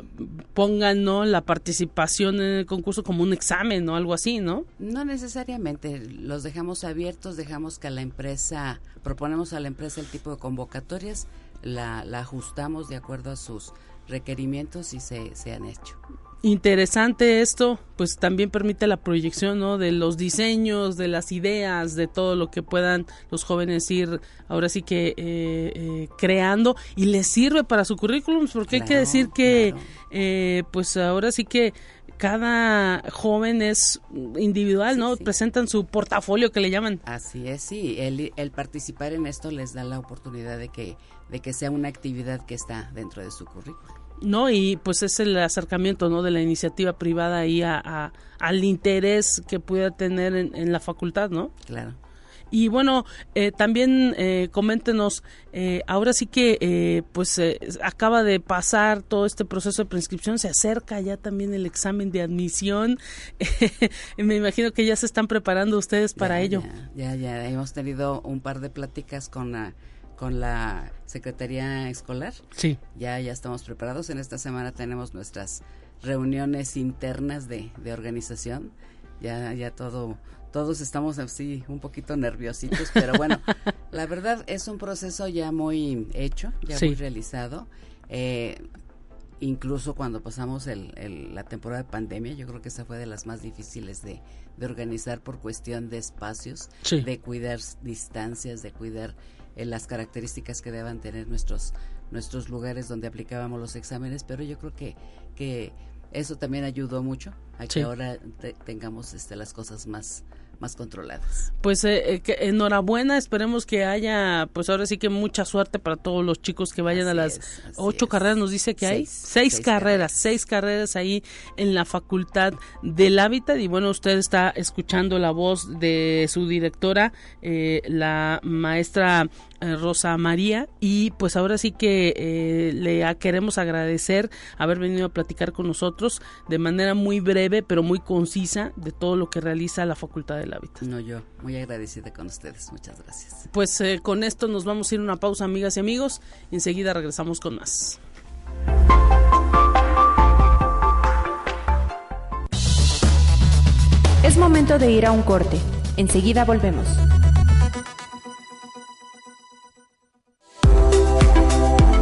[0.54, 1.24] pongan, ¿no?
[1.24, 4.66] La participación en el concurso como un examen o algo así, ¿no?
[4.78, 10.32] No necesariamente, los dejamos abiertos, dejamos que la empresa, proponemos a la empresa el tipo
[10.32, 11.28] de convocatorias,
[11.64, 13.72] la, la ajustamos de acuerdo a sus
[14.10, 15.98] requerimientos y se, se han hecho.
[16.44, 19.78] Interesante esto, pues también permite la proyección, ¿no?
[19.78, 24.68] De los diseños, de las ideas, de todo lo que puedan los jóvenes ir, ahora
[24.68, 29.30] sí que eh, eh, creando y les sirve para su currículum, porque hay que decir
[29.30, 29.88] que, claro.
[30.10, 31.76] eh, pues ahora sí que
[32.18, 34.02] cada joven es
[34.38, 35.16] individual, Sí, ¿no?
[35.16, 35.24] sí.
[35.24, 37.02] Presentan su portafolio que le llaman.
[37.06, 40.98] Así es, sí, el, el participar en esto les da la oportunidad de que,
[41.30, 44.01] de que sea una actividad que está dentro de su currículum.
[44.22, 44.50] ¿No?
[44.50, 46.22] Y pues es el acercamiento, ¿no?
[46.24, 50.80] De la iniciativa privada ahí a, a- al interés que pueda tener en, en la
[50.80, 51.52] facultad, ¿no?
[51.66, 51.94] Claro.
[52.54, 58.42] Y bueno, eh, también eh, coméntenos, eh, ahora sí que eh, pues eh, acaba de
[58.42, 63.00] pasar todo este proceso de prescripción, se acerca ya también el examen de admisión,
[64.18, 66.64] me imagino que ya se están preparando ustedes para Ya, ello.
[66.94, 69.74] Ya, ya, ya hemos tenido un par de pláticas con la,
[70.22, 72.36] con la Secretaría Escolar.
[72.56, 72.78] Sí.
[72.96, 74.12] Ya, ya estamos preparados.
[74.12, 75.64] En esta semana tenemos nuestras
[76.04, 78.72] reuniones internas de, de organización.
[79.20, 80.20] Ya, ya todo,
[80.54, 83.42] todos estamos así un poquito nerviositos, pero bueno,
[83.90, 86.86] la verdad es un proceso ya muy hecho, ya Sí.
[86.86, 87.66] muy realizado.
[88.08, 88.62] Eh,
[89.40, 93.08] incluso cuando pasamos el, el- la temporada de pandemia, yo creo que esa fue de
[93.08, 94.22] las más difíciles de,
[94.58, 97.02] de organizar por cuestión de espacios, Sí.
[97.02, 99.16] de cuidar distancias, de cuidar
[99.62, 101.74] eh, las características que deban tener nuestros
[102.12, 104.96] nuestros lugares donde aplicábamos los exámenes, pero yo creo que
[105.36, 105.72] que
[106.12, 107.82] eso también ayudó mucho a que Sí.
[107.82, 110.24] ahora te- tengamos este las cosas más
[110.60, 111.52] más controladas.
[111.62, 115.96] Pues eh, eh, que enhorabuena, esperemos que haya, pues ahora sí que mucha suerte para
[115.96, 118.12] todos los chicos que vayan a las es, ocho es.
[118.12, 120.12] carreras, nos dice que hay Seis, carreras, carreras.
[120.12, 121.24] seis carreras ahí
[121.58, 127.12] en la Facultad del Hábitat y bueno, usted está escuchando la voz de su directora,
[127.42, 129.30] eh, la maestra
[129.62, 135.52] Rosa María y pues ahora sí que eh, le queremos agradecer haber venido a platicar
[135.52, 139.96] con nosotros de manera muy breve pero muy concisa de todo lo que realiza la
[139.96, 140.84] Facultad del Hábitat.
[140.84, 142.72] No yo, muy agradecida con ustedes.
[142.72, 143.50] Muchas gracias.
[143.52, 146.22] Pues eh, con esto nos vamos a ir a una pausa, amigas y amigos.
[146.50, 148.00] y enseguida regresamos con más.
[154.24, 155.58] Es momento de ir a un corte.
[155.98, 156.88] Enseguida volvemos.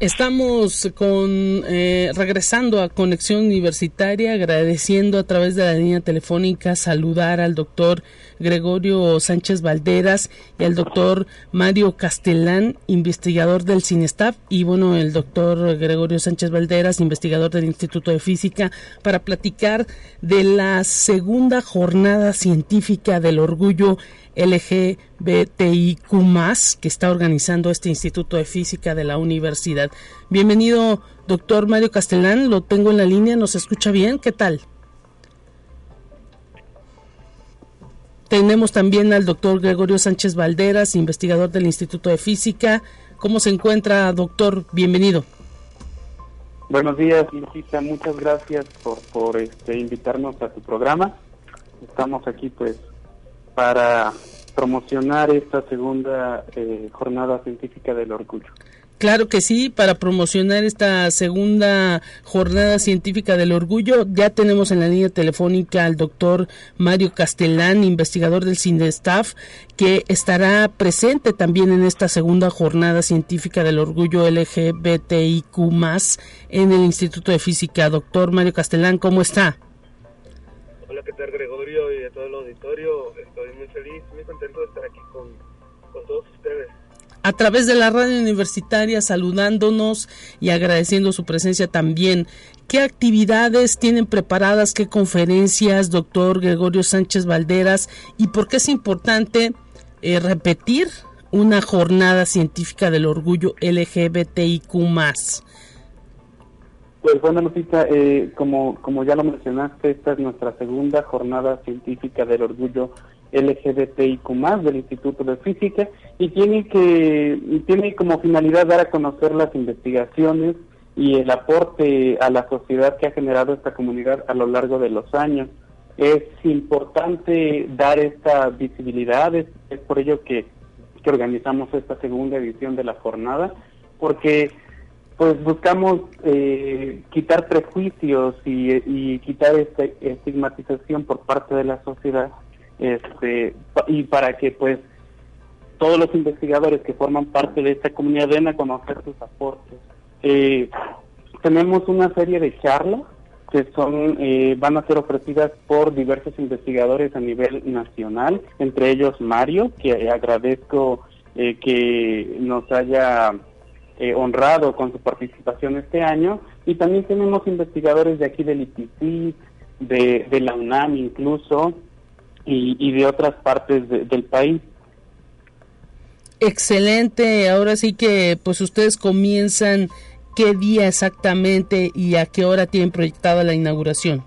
[0.00, 1.30] Estamos con
[1.68, 8.02] eh, regresando a Conexión Universitaria, agradeciendo a través de la línea telefónica saludar al doctor
[8.40, 15.78] Gregorio Sánchez Valderas y al doctor Mario Castellán, investigador del CINESTAF, y bueno, el doctor
[15.78, 19.86] Gregorio Sánchez Valderas, investigador del Instituto de Física, para platicar
[20.20, 23.96] de la segunda jornada científica del orgullo
[24.36, 26.08] LGBTIQ
[26.80, 29.90] que está organizando este Instituto de Física de la Universidad.
[30.30, 34.18] Bienvenido, doctor Mario Castellán, lo tengo en la línea, ¿nos escucha bien?
[34.18, 34.60] ¿Qué tal?
[38.28, 42.82] Tenemos también al doctor Gregorio Sánchez Valderas, investigador del Instituto de Física.
[43.16, 44.64] ¿Cómo se encuentra, doctor?
[44.72, 45.24] Bienvenido.
[46.68, 47.80] Buenos días, Luisita.
[47.80, 51.14] Muchas gracias por, por este, invitarnos a tu programa.
[51.86, 52.80] Estamos aquí, pues,
[53.54, 54.12] para
[54.54, 58.46] promocionar esta segunda eh, jornada científica del orgullo.
[58.98, 64.88] Claro que sí, para promocionar esta segunda jornada científica del orgullo, ya tenemos en la
[64.88, 69.34] línea telefónica al doctor Mario Castellán, investigador del CINDESTAF,
[69.76, 75.58] que estará presente también en esta segunda jornada científica del orgullo LGBTIQ
[76.48, 77.90] en el Instituto de Física.
[77.90, 79.58] Doctor Mario Castellán, ¿cómo está?
[81.02, 83.12] ¿Qué tal Gregorio y a todo el auditorio?
[83.16, 85.28] Estoy muy feliz, muy contento de estar aquí con,
[86.06, 86.68] todos ustedes.
[87.22, 90.08] A través de la radio universitaria, saludándonos
[90.40, 92.26] y agradeciendo su presencia también.
[92.68, 94.74] ¿Qué actividades tienen preparadas?
[94.74, 97.88] ¿Qué conferencias, doctor Gregorio Sánchez Valderas?
[98.18, 99.52] ¿Y por qué es importante
[100.02, 100.88] eh, repetir
[101.30, 104.74] una jornada científica del orgullo LGBTIQ?
[107.04, 112.24] Pues bueno, Lupita, eh, como, como ya lo mencionaste, esta es nuestra segunda jornada científica
[112.24, 112.92] del orgullo
[113.30, 114.26] LGBTIQ
[114.62, 115.86] del Instituto de Física
[116.16, 120.56] y tiene que tiene como finalidad dar a conocer las investigaciones
[120.96, 124.88] y el aporte a la sociedad que ha generado esta comunidad a lo largo de
[124.88, 125.50] los años.
[125.98, 130.46] Es importante dar esta visibilidad, es, es por ello que,
[131.02, 133.52] que organizamos esta segunda edición de la jornada,
[134.00, 134.52] porque
[135.16, 142.30] pues buscamos eh, quitar prejuicios y, quitar esta estigmatización por parte de la sociedad
[142.78, 143.54] este
[143.86, 144.80] y para que pues
[145.78, 149.78] todos los investigadores que forman parte de esta comunidad den a conocer sus aportes.
[150.22, 150.68] Eh,
[151.42, 153.02] tenemos una serie de charlas
[153.52, 159.20] que son eh, van a ser ofrecidas por diversos investigadores a nivel nacional entre ellos
[159.20, 163.32] Mario que agradezco que nos haya
[163.98, 169.34] eh, honrado con su participación este año y también tenemos investigadores de aquí del IPC,
[169.80, 171.74] de, de la UNAM incluso
[172.46, 174.60] y, de otras partes del país.
[176.40, 179.88] Excelente, ahora sí que pues ustedes comienzan
[180.36, 184.24] qué día exactamente y a qué hora tienen proyectada la inauguración.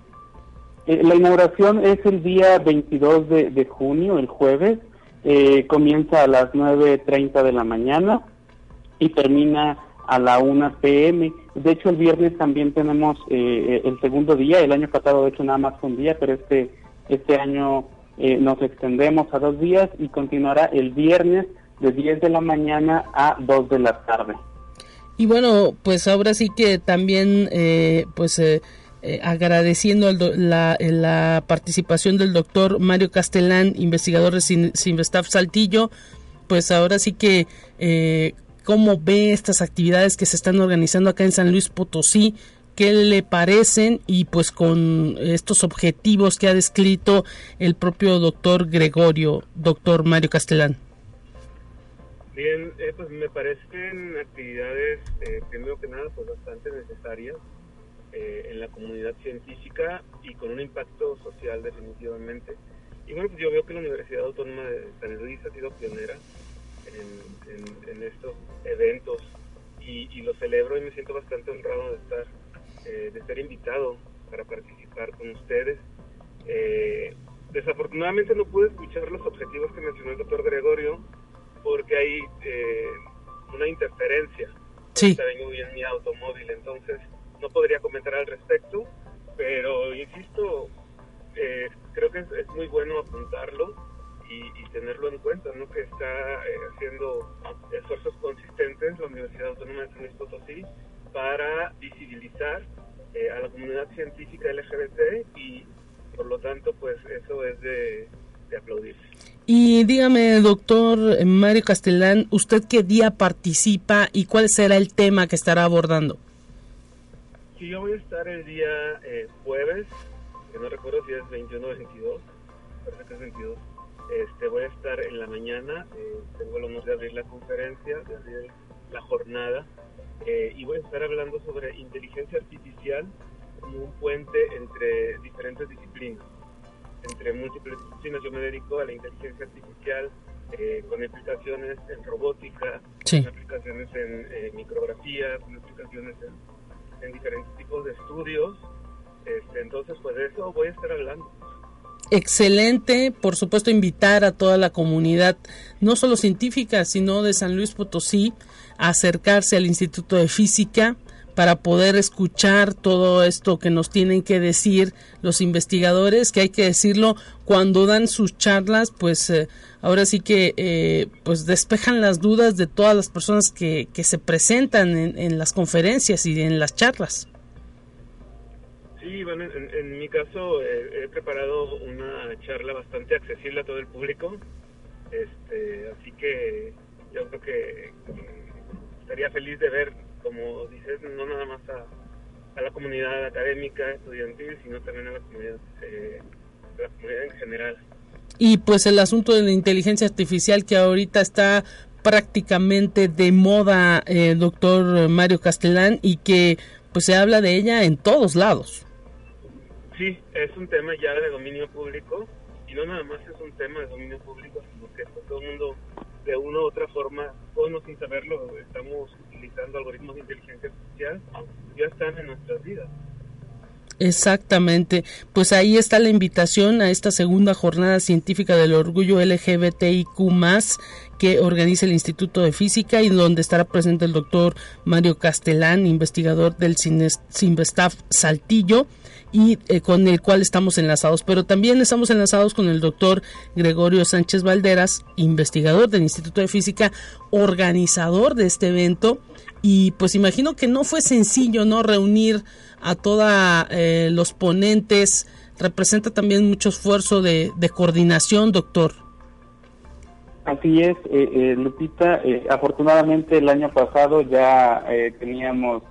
[0.88, 4.80] Eh, la inauguración es el día 22 de, junio, el jueves,
[5.24, 8.22] eh, comienza a las 9.30 de la mañana
[9.00, 11.34] y termina a la 1 pm.
[11.54, 14.60] De hecho, el viernes también tenemos eh, el segundo día.
[14.62, 16.72] El año pasado, de hecho, nada más fue un día, pero este,
[17.10, 17.86] este año
[18.18, 21.46] eh, nos extendemos a dos días y continuará el viernes
[21.82, 24.34] de 10 de la mañana a 2 de la tarde.
[25.18, 28.42] Y bueno, pues ahora sí que también, eh, pues
[29.24, 35.92] agradeciendo la, la, participación del doctor Mario Castellán, investigador de Sinvestaf Saltillo,
[36.48, 37.48] pues ahora sí que
[38.68, 42.36] cómo ve estas actividades que se están organizando acá en San Luis Potosí,
[42.76, 47.24] qué le parecen y pues con estos objetivos que ha descrito
[47.60, 50.76] el propio doctor Gregorio, doctor Mario Castellán.
[52.36, 57.38] Bien, eh, pues me parecen actividades, eh, primero que nada, pues bastante necesarias
[58.12, 62.58] eh, en la comunidad científica y con un impacto social definitivamente.
[63.08, 66.16] Y bueno, pues yo veo que la Universidad Autónoma de San Luis ha sido pionera
[66.98, 69.22] en, estos eventos
[69.80, 72.26] y, lo celebro y me siento bastante honrado de estar,
[72.86, 73.98] eh, de ser invitado
[74.30, 75.80] para participar con ustedes.
[76.46, 77.16] Eh,
[77.52, 81.00] desafortunadamente no pude escuchar los objetivos que mencionó el doctor Gregorio
[81.64, 82.88] porque hay eh,
[83.54, 84.50] una interferencia.
[84.94, 85.16] Sí.
[85.18, 87.00] Vengo en mi automóvil, entonces
[87.42, 88.84] no podría comentar al respecto,
[89.38, 90.70] pero insisto,
[91.94, 93.76] creo que es muy bueno apuntarlo
[94.30, 95.68] y, tenerlo en cuenta, ¿no?
[95.70, 97.36] que está eh, haciendo
[97.72, 100.64] esfuerzos consistentes la Universidad Autónoma de San Luis Potosí
[101.14, 102.62] para visibilizar
[103.14, 105.66] eh, a la comunidad científica LGBT y
[106.16, 108.08] por lo tanto pues eso es de,
[108.50, 109.02] de aplaudirse.
[109.46, 115.38] Y dígame, doctor Mario Castellán, ¿usted qué día participa y cuál será el tema que
[115.38, 116.18] estará abordando?
[117.58, 118.68] Sí, yo voy a estar el día
[119.04, 119.88] eh, jueves,
[120.52, 122.22] que no recuerdo si es 21 o 22,
[122.86, 123.58] parece que es 22.
[124.12, 128.00] Este, voy a estar en la mañana, eh, tengo el honor de abrir la conferencia,
[128.00, 128.52] de abrir
[128.92, 129.66] la jornada,
[130.26, 133.06] eh, y voy a estar hablando sobre inteligencia artificial
[133.60, 136.24] como un puente entre diferentes disciplinas
[137.10, 138.24] entre múltiples disciplinas.
[138.24, 140.10] Yo me dedico a la inteligencia artificial
[140.54, 146.16] eh, con aplicaciones en robótica, con aplicaciones en eh, micrografía, con aplicaciones
[147.02, 148.58] en, diferentes tipos de estudios.
[149.26, 151.32] Este, entonces, pues de eso voy a estar hablando.
[152.10, 155.38] Excelente, por supuesto, invitar a toda la comunidad,
[155.82, 158.34] no solo científica, sino de San Luis Potosí,
[158.78, 160.96] a acercarse al Instituto de Física
[161.38, 166.64] para poder escuchar todo esto que nos tienen que decir los investigadores, que hay que
[166.64, 169.48] decirlo cuando dan sus charlas, pues eh,
[169.82, 174.18] ahora sí que eh, pues despejan las dudas de todas las personas que, que se
[174.18, 177.28] presentan en, las conferencias y en las charlas.
[179.08, 183.88] Sí, bueno, en, mi caso eh, he preparado una charla bastante accesible a todo el
[183.88, 184.36] público,
[185.12, 186.74] este, así que
[187.14, 187.92] yo creo que
[189.02, 194.82] estaría feliz de ver como dices, no nada más a, la comunidad académica, estudiantil, sino
[194.82, 196.20] también a la comunidad, eh,
[196.78, 197.78] la comunidad en general.
[198.40, 201.64] Y pues el asunto de la inteligencia artificial que ahorita está
[202.04, 206.58] prácticamente de moda, eh, doctor Mario Castellán, y que
[206.92, 208.87] pues se habla de ella en todos lados.
[209.98, 212.28] Sí, es un tema ya de dominio público,
[212.68, 215.76] y no nada más es un tema de dominio público, sino que todo el mundo
[216.24, 221.22] de una u otra forma, todos sin saberlo, estamos utilizando algoritmos de inteligencia artificial,
[221.76, 222.88] ya están en nuestras vidas.
[224.00, 230.08] Exactamente, pues ahí está la invitación a esta segunda jornada científica del orgullo LGBTIQ
[231.18, 236.56] que organiza el Instituto de Física y donde estará presente el doctor Mario Castellán, investigador
[236.58, 238.86] del Cinvestaff Saltillo
[239.32, 243.24] y eh, con el cual estamos enlazados, pero también estamos enlazados con el doctor
[243.56, 246.92] Gregorio Sánchez Valderas, investigador del Instituto de Física,
[247.32, 249.20] organizador de este evento
[249.62, 252.44] y pues imagino que no fue sencillo no reunir
[252.82, 253.32] a todos
[253.72, 255.28] eh, los ponentes.
[255.60, 258.94] Representa también mucho esfuerzo de, coordinación doctor.
[260.46, 262.22] Así es eh, Lupita.
[262.50, 264.86] Afortunadamente el año pasado ya
[265.20, 265.84] teníamos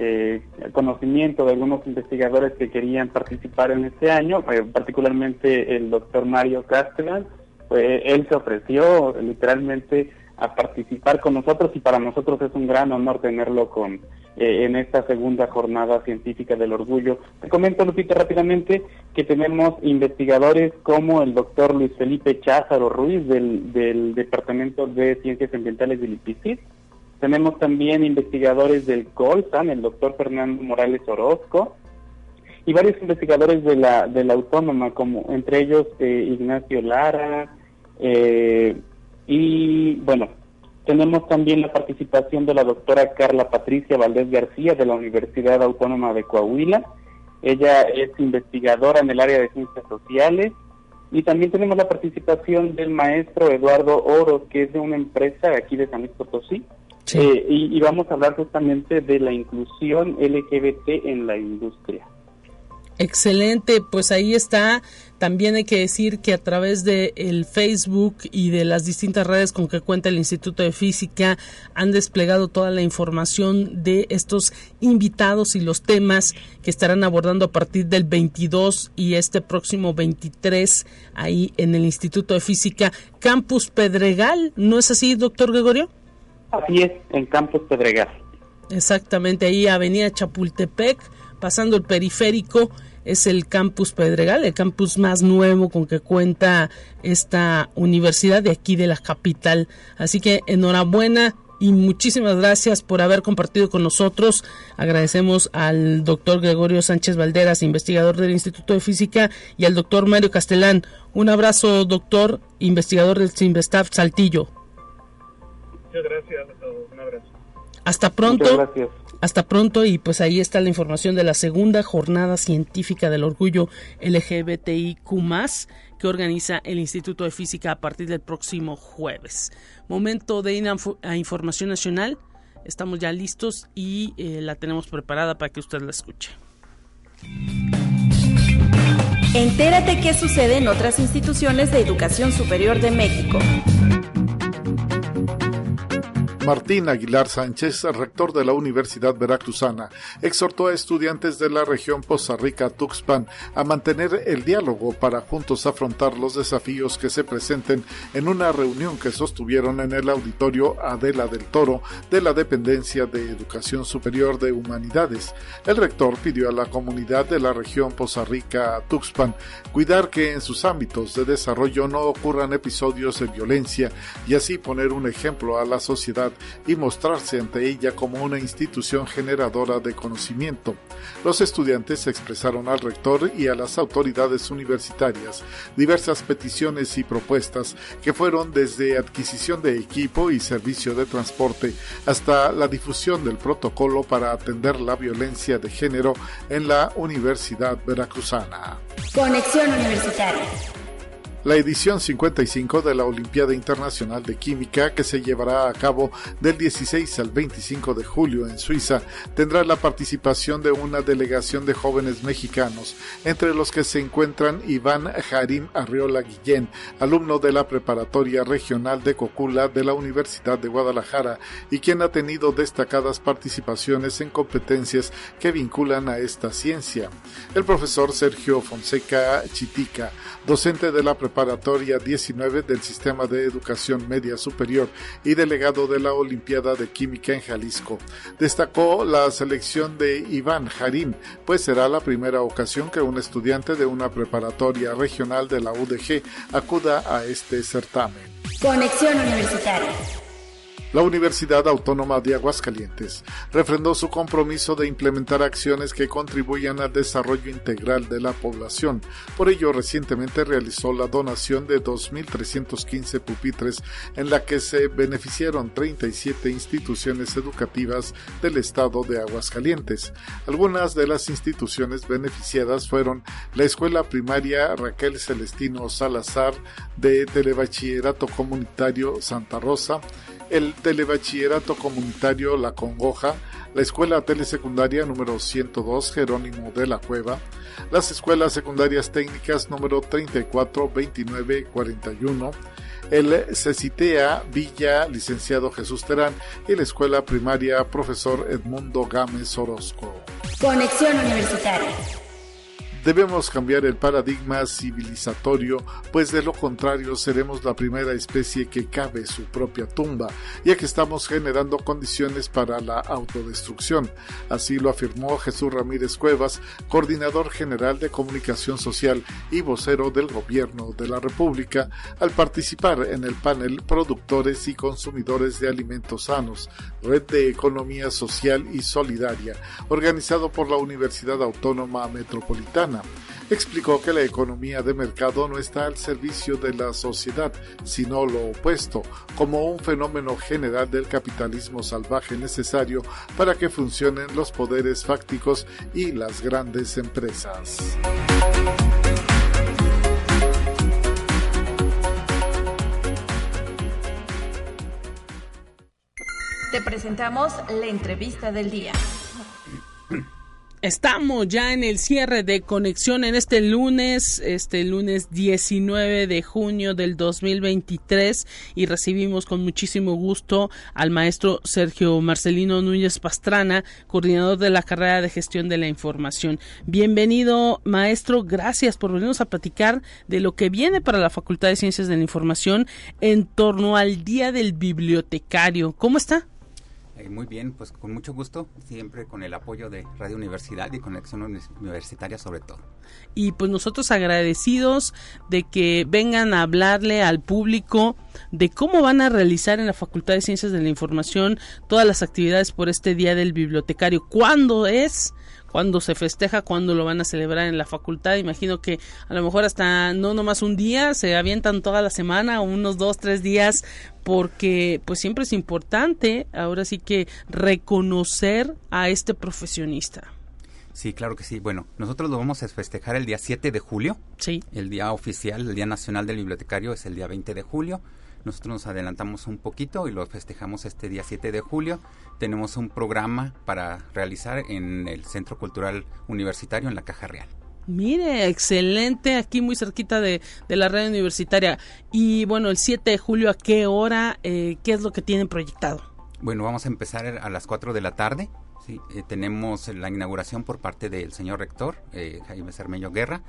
[0.00, 6.24] eh, conocimiento de algunos investigadores que querían participar en este año, eh, particularmente el doctor
[6.24, 7.26] Mario Castellan,
[7.66, 12.92] pues él se ofreció literalmente a participar con nosotros y para nosotros es un gran
[12.92, 14.00] honor tenerlo con
[14.36, 17.18] eh, en esta segunda jornada científica del orgullo.
[17.40, 18.82] Te comento, Lupita, rápidamente
[19.14, 25.52] que tenemos investigadores como el doctor Luis Felipe Cházaro Ruiz del, del Departamento de Ciencias
[25.52, 26.60] Ambientales del IPCIT,
[27.20, 31.74] tenemos también investigadores del Colsan, el doctor Fernando Morales Orozco,
[32.64, 37.56] y varios investigadores de la, de la Autónoma, como entre ellos eh, Ignacio Lara,
[37.98, 38.76] eh,
[39.28, 40.28] y bueno,
[40.88, 46.14] tenemos también la participación de la doctora Carla Patricia Valdés García de la Universidad Autónoma
[46.14, 46.82] de Coahuila.
[47.42, 50.52] Ella es investigadora en el área de ciencias sociales.
[51.12, 55.76] Y también tenemos la participación del maestro Eduardo Oro, que es de una empresa aquí
[55.76, 56.64] de San Luis Potosí,
[57.14, 62.06] eh, y, vamos a hablar justamente de la inclusión LGBT en la industria.
[62.98, 64.82] Excelente, pues ahí está.
[65.18, 69.52] También hay que decir que a través de el Facebook y de las distintas redes
[69.52, 71.36] con que cuenta el Instituto de Física
[71.74, 77.50] han desplegado toda la información de estos invitados y los temas que estarán abordando a
[77.50, 84.52] partir del 22 y este próximo 23 ahí en el Instituto de Física Campus Pedregal.
[84.54, 85.88] ¿No es así, doctor Gregorio?
[86.52, 88.08] Así es, en Campos Pedregal.
[88.70, 90.98] Exactamente, ahí Avenida Chapultepec,
[91.40, 92.70] pasando el periférico,
[93.04, 96.70] es el campus Pedregal, el campus más nuevo con que cuenta
[97.02, 99.68] esta universidad de aquí de la capital.
[99.96, 104.44] Así que enhorabuena y muchísimas gracias por haber compartido con nosotros.
[104.76, 110.30] Agradecemos al doctor Gregorio Sánchez Valderas, investigador del Instituto de Física, y al doctor Mario
[110.30, 110.82] Castellán.
[111.14, 114.48] Un abrazo, doctor, investigador del Simvestaff Saltillo.
[115.86, 116.92] Muchas gracias a todos.
[116.92, 117.26] Un abrazo.
[117.84, 118.44] Hasta pronto.
[119.20, 123.68] Hasta pronto y pues ahí está la información de la segunda jornada científica del orgullo
[124.00, 124.98] LGBTIQ
[125.98, 129.50] que organiza el Instituto de Física a partir del próximo jueves.
[129.88, 130.68] Momento de ir
[131.02, 132.18] a información nacional.
[132.64, 136.30] Estamos ya listos y eh, la tenemos preparada para que usted la escuche.
[139.34, 143.38] Entérate qué sucede en otras instituciones de educación superior de México.
[146.48, 149.90] Martín Aguilar Sánchez, rector de la Universidad Veracruzana,
[150.22, 156.16] exhortó a estudiantes de la región Poza Rica-Tuxpan a mantener el diálogo para juntos afrontar
[156.16, 157.84] los desafíos que se presenten
[158.14, 163.30] en una reunión que sostuvieron en el auditorio Adela del Toro de la Dependencia de
[163.30, 165.34] Educación Superior de Humanidades.
[165.66, 169.34] El rector pidió a la comunidad de la región Poza Rica-Tuxpan
[169.70, 173.92] cuidar que en sus ámbitos de desarrollo no ocurran episodios de violencia
[174.26, 176.32] y así poner un ejemplo a la sociedad
[176.66, 180.74] y mostrarse ante ella como una institución generadora de conocimiento.
[181.24, 185.42] Los estudiantes expresaron al rector y a las autoridades universitarias
[185.76, 191.74] diversas peticiones y propuestas que fueron desde adquisición de equipo y servicio de transporte
[192.06, 196.14] hasta la difusión del protocolo para atender la violencia de género
[196.48, 198.78] en la Universidad Veracruzana.
[199.14, 200.44] Conexión Universitaria.
[201.44, 206.10] La edición 55 de la Olimpiada Internacional de Química, que se llevará a cabo
[206.40, 209.02] del 16 al 25 de julio en Suiza,
[209.36, 215.04] tendrá la participación de una delegación de jóvenes mexicanos, entre los que se encuentran Iván
[215.30, 216.68] Jarim Arriola Guillén,
[216.98, 221.38] alumno de la Preparatoria Regional de Cocula de la Universidad de Guadalajara
[221.70, 227.10] y quien ha tenido destacadas participaciones en competencias que vinculan a esta ciencia.
[227.54, 230.10] El profesor Sergio Fonseca Chitica,
[230.44, 234.88] docente de la Preparatoria 19 del Sistema de Educación Media Superior
[235.24, 237.98] y delegado de la Olimpiada de Química en Jalisco.
[238.38, 243.86] Destacó la selección de Iván Jarín, pues será la primera ocasión que un estudiante de
[243.86, 246.22] una preparatoria regional de la UDG
[246.52, 248.22] acuda a este certamen.
[248.60, 250.27] Conexión Universitaria.
[250.94, 253.22] La Universidad Autónoma de Aguascalientes
[253.52, 259.02] refrendó su compromiso de implementar acciones que contribuyan al desarrollo integral de la población.
[259.36, 263.82] Por ello, recientemente realizó la donación de 2.315 pupitres
[264.16, 270.14] en la que se beneficiaron 37 instituciones educativas del estado de Aguascalientes.
[270.46, 273.22] Algunas de las instituciones beneficiadas fueron
[273.54, 276.54] la Escuela Primaria Raquel Celestino Salazar
[276.96, 280.00] de Telebachillerato Comunitario Santa Rosa,
[280.50, 283.34] el Telebachillerato Comunitario La Congoja,
[283.74, 287.38] la Escuela Telesecundaria número 102 Jerónimo de la Cueva,
[287.90, 292.50] las Escuelas Secundarias Técnicas número 34, 29, 41,
[293.10, 296.34] el CECITEA Villa Licenciado Jesús Terán
[296.66, 300.22] y la Escuela Primaria Profesor Edmundo Gámez Orozco.
[300.60, 302.27] Conexión Universitaria.
[303.08, 305.78] Debemos cambiar el paradigma civilizatorio,
[306.12, 310.28] pues de lo contrario seremos la primera especie que cabe su propia tumba,
[310.62, 314.10] ya que estamos generando condiciones para la autodestrucción.
[314.50, 320.92] Así lo afirmó Jesús Ramírez Cuevas, coordinador general de comunicación social y vocero del Gobierno
[320.92, 321.88] de la República,
[322.20, 326.68] al participar en el panel Productores y Consumidores de Alimentos Sanos,
[327.02, 329.56] Red de Economía Social y Solidaria,
[329.88, 332.97] organizado por la Universidad Autónoma Metropolitana
[333.50, 337.52] explicó que la economía de mercado no está al servicio de la sociedad,
[337.84, 339.02] sino lo opuesto,
[339.36, 343.02] como un fenómeno general del capitalismo salvaje necesario
[343.36, 347.96] para que funcionen los poderes fácticos y las grandes empresas.
[356.70, 358.92] Te presentamos la entrevista del día.
[360.80, 366.94] Estamos ya en el cierre de conexión en este lunes, este lunes 19 de junio
[366.94, 374.70] del 2023 y recibimos con muchísimo gusto al maestro Sergio Marcelino Núñez Pastrana, coordinador de
[374.70, 376.60] la carrera de gestión de la información.
[376.86, 381.76] Bienvenido maestro, gracias por venirnos a platicar de lo que viene para la Facultad de
[381.76, 382.86] Ciencias de la Información
[383.20, 385.92] en torno al Día del Bibliotecario.
[385.94, 386.46] ¿Cómo está?
[387.28, 391.42] Muy bien, pues con mucho gusto, siempre con el apoyo de Radio Universidad y Conexión
[391.42, 392.78] Universitaria sobre todo.
[393.34, 395.14] Y pues nosotros agradecidos
[395.50, 398.16] de que vengan a hablarle al público
[398.50, 401.58] de cómo van a realizar en la Facultad de Ciencias de la Información
[401.88, 404.26] todas las actividades por este Día del Bibliotecario.
[404.28, 405.34] ¿Cuándo es?
[405.70, 408.36] Cuándo se festeja, cuándo lo van a celebrar en la facultad.
[408.36, 408.98] Imagino que
[409.28, 413.18] a lo mejor hasta no nomás un día, se avientan toda la semana, unos dos,
[413.18, 413.84] tres días,
[414.24, 420.32] porque pues siempre es importante ahora sí que reconocer a este profesionista.
[420.98, 421.60] Sí, claro que sí.
[421.60, 424.16] Bueno, nosotros lo vamos a festejar el día 7 de julio.
[424.38, 424.64] Sí.
[424.72, 428.00] El día oficial, el Día Nacional del Bibliotecario es el día 20 de julio.
[428.44, 432.00] Nosotros nos adelantamos un poquito y lo festejamos este día 7 de julio.
[432.38, 437.48] Tenemos un programa para realizar en el Centro Cultural Universitario en la Caja Real.
[437.88, 441.78] Mire, excelente, aquí muy cerquita de, la red universitaria.
[442.12, 444.38] Y bueno, el 7 de julio, ¿a qué hora?
[444.42, 446.02] Eh, ¿Qué es lo que tienen proyectado?
[446.42, 448.50] Bueno, vamos a empezar a las 4 de la tarde.
[448.86, 449.00] ¿sí?
[449.14, 453.40] Eh, tenemos la inauguración por parte del señor rector, eh, Jaime Cermeño Guerra,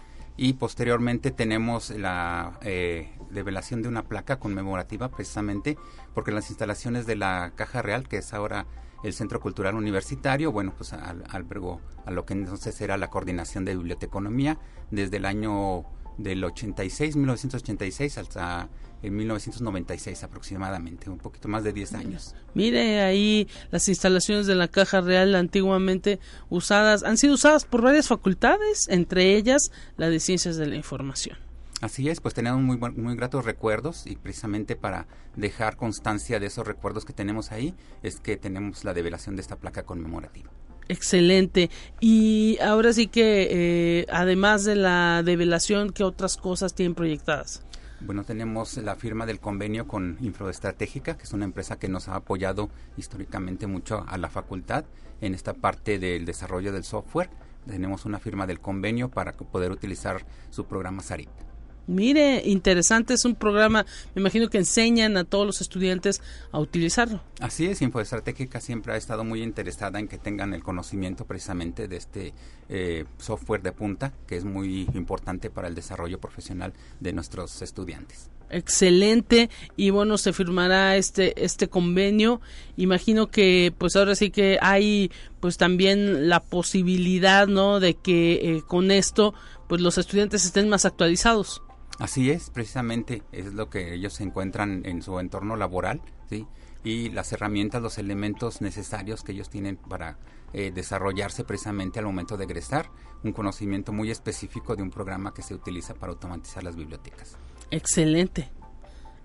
[0.42, 5.78] y posteriormente tenemos la eh, revelación de una placa conmemorativa precisamente
[6.14, 8.66] porque las instalaciones de la Caja Real, que es ahora
[9.04, 13.76] el Centro Cultural Universitario, bueno, pues albergó a lo que entonces era la coordinación de
[13.76, 14.58] biblioteconomía
[14.92, 15.84] desde el año
[16.18, 18.70] del 86, 1986 hasta
[19.02, 22.36] en 1996 aproximadamente, un poquito más de 10 años.
[22.54, 26.20] Mire ahí las instalaciones de la Caja Real antiguamente
[26.50, 31.38] usadas, han sido usadas por varias facultades, entre ellas la de Ciencias de la Información.
[31.82, 36.68] Así es, pues tenemos muy, muy gratos recuerdos y precisamente para dejar constancia de esos
[36.68, 37.74] recuerdos que tenemos ahí
[38.04, 40.52] es que tenemos la develación de esta placa conmemorativa.
[40.90, 41.70] Excelente.
[42.02, 47.64] Y ahora sí que, eh, además de la develación, ¿qué otras cosas tienen proyectadas?
[48.02, 52.16] Bueno, tenemos la firma del convenio con Infroestratégica, que es una empresa que nos ha
[52.16, 54.86] apoyado históricamente mucho a la facultad
[55.20, 57.30] en esta parte del desarrollo del software.
[57.68, 61.49] Tenemos una firma del convenio para poder utilizar su programa SARIP.
[61.90, 63.84] Mire, interesante, es un programa,
[64.14, 66.22] me imagino que enseñan a todos los estudiantes
[66.52, 67.20] a utilizarlo.
[67.40, 71.98] Así es, Infoestratégica siempre ha estado muy interesada en que tengan el conocimiento precisamente de
[71.98, 72.34] este
[72.70, 78.30] eh, software de punta, que es muy importante para el desarrollo profesional de nuestros estudiantes.
[78.52, 82.40] Excelente y bueno se firmará este este convenio.
[82.78, 88.64] Imagino que pues ahora sí que hay pues también la posibilidad no de que eh,
[88.66, 89.34] con esto
[89.68, 91.62] pues los estudiantes estén más actualizados
[92.00, 96.48] Así es, precisamente es lo que ellos encuentran en su entorno laboral, ¿sí?
[96.84, 100.18] Y las herramientas, los elementos necesarios que ellos tienen para
[100.54, 102.90] eh, desarrollarse precisamente al momento de egresar,
[103.24, 107.36] un conocimiento muy específico de un programa que se utiliza para automatizar las bibliotecas.
[107.70, 108.50] Excelente.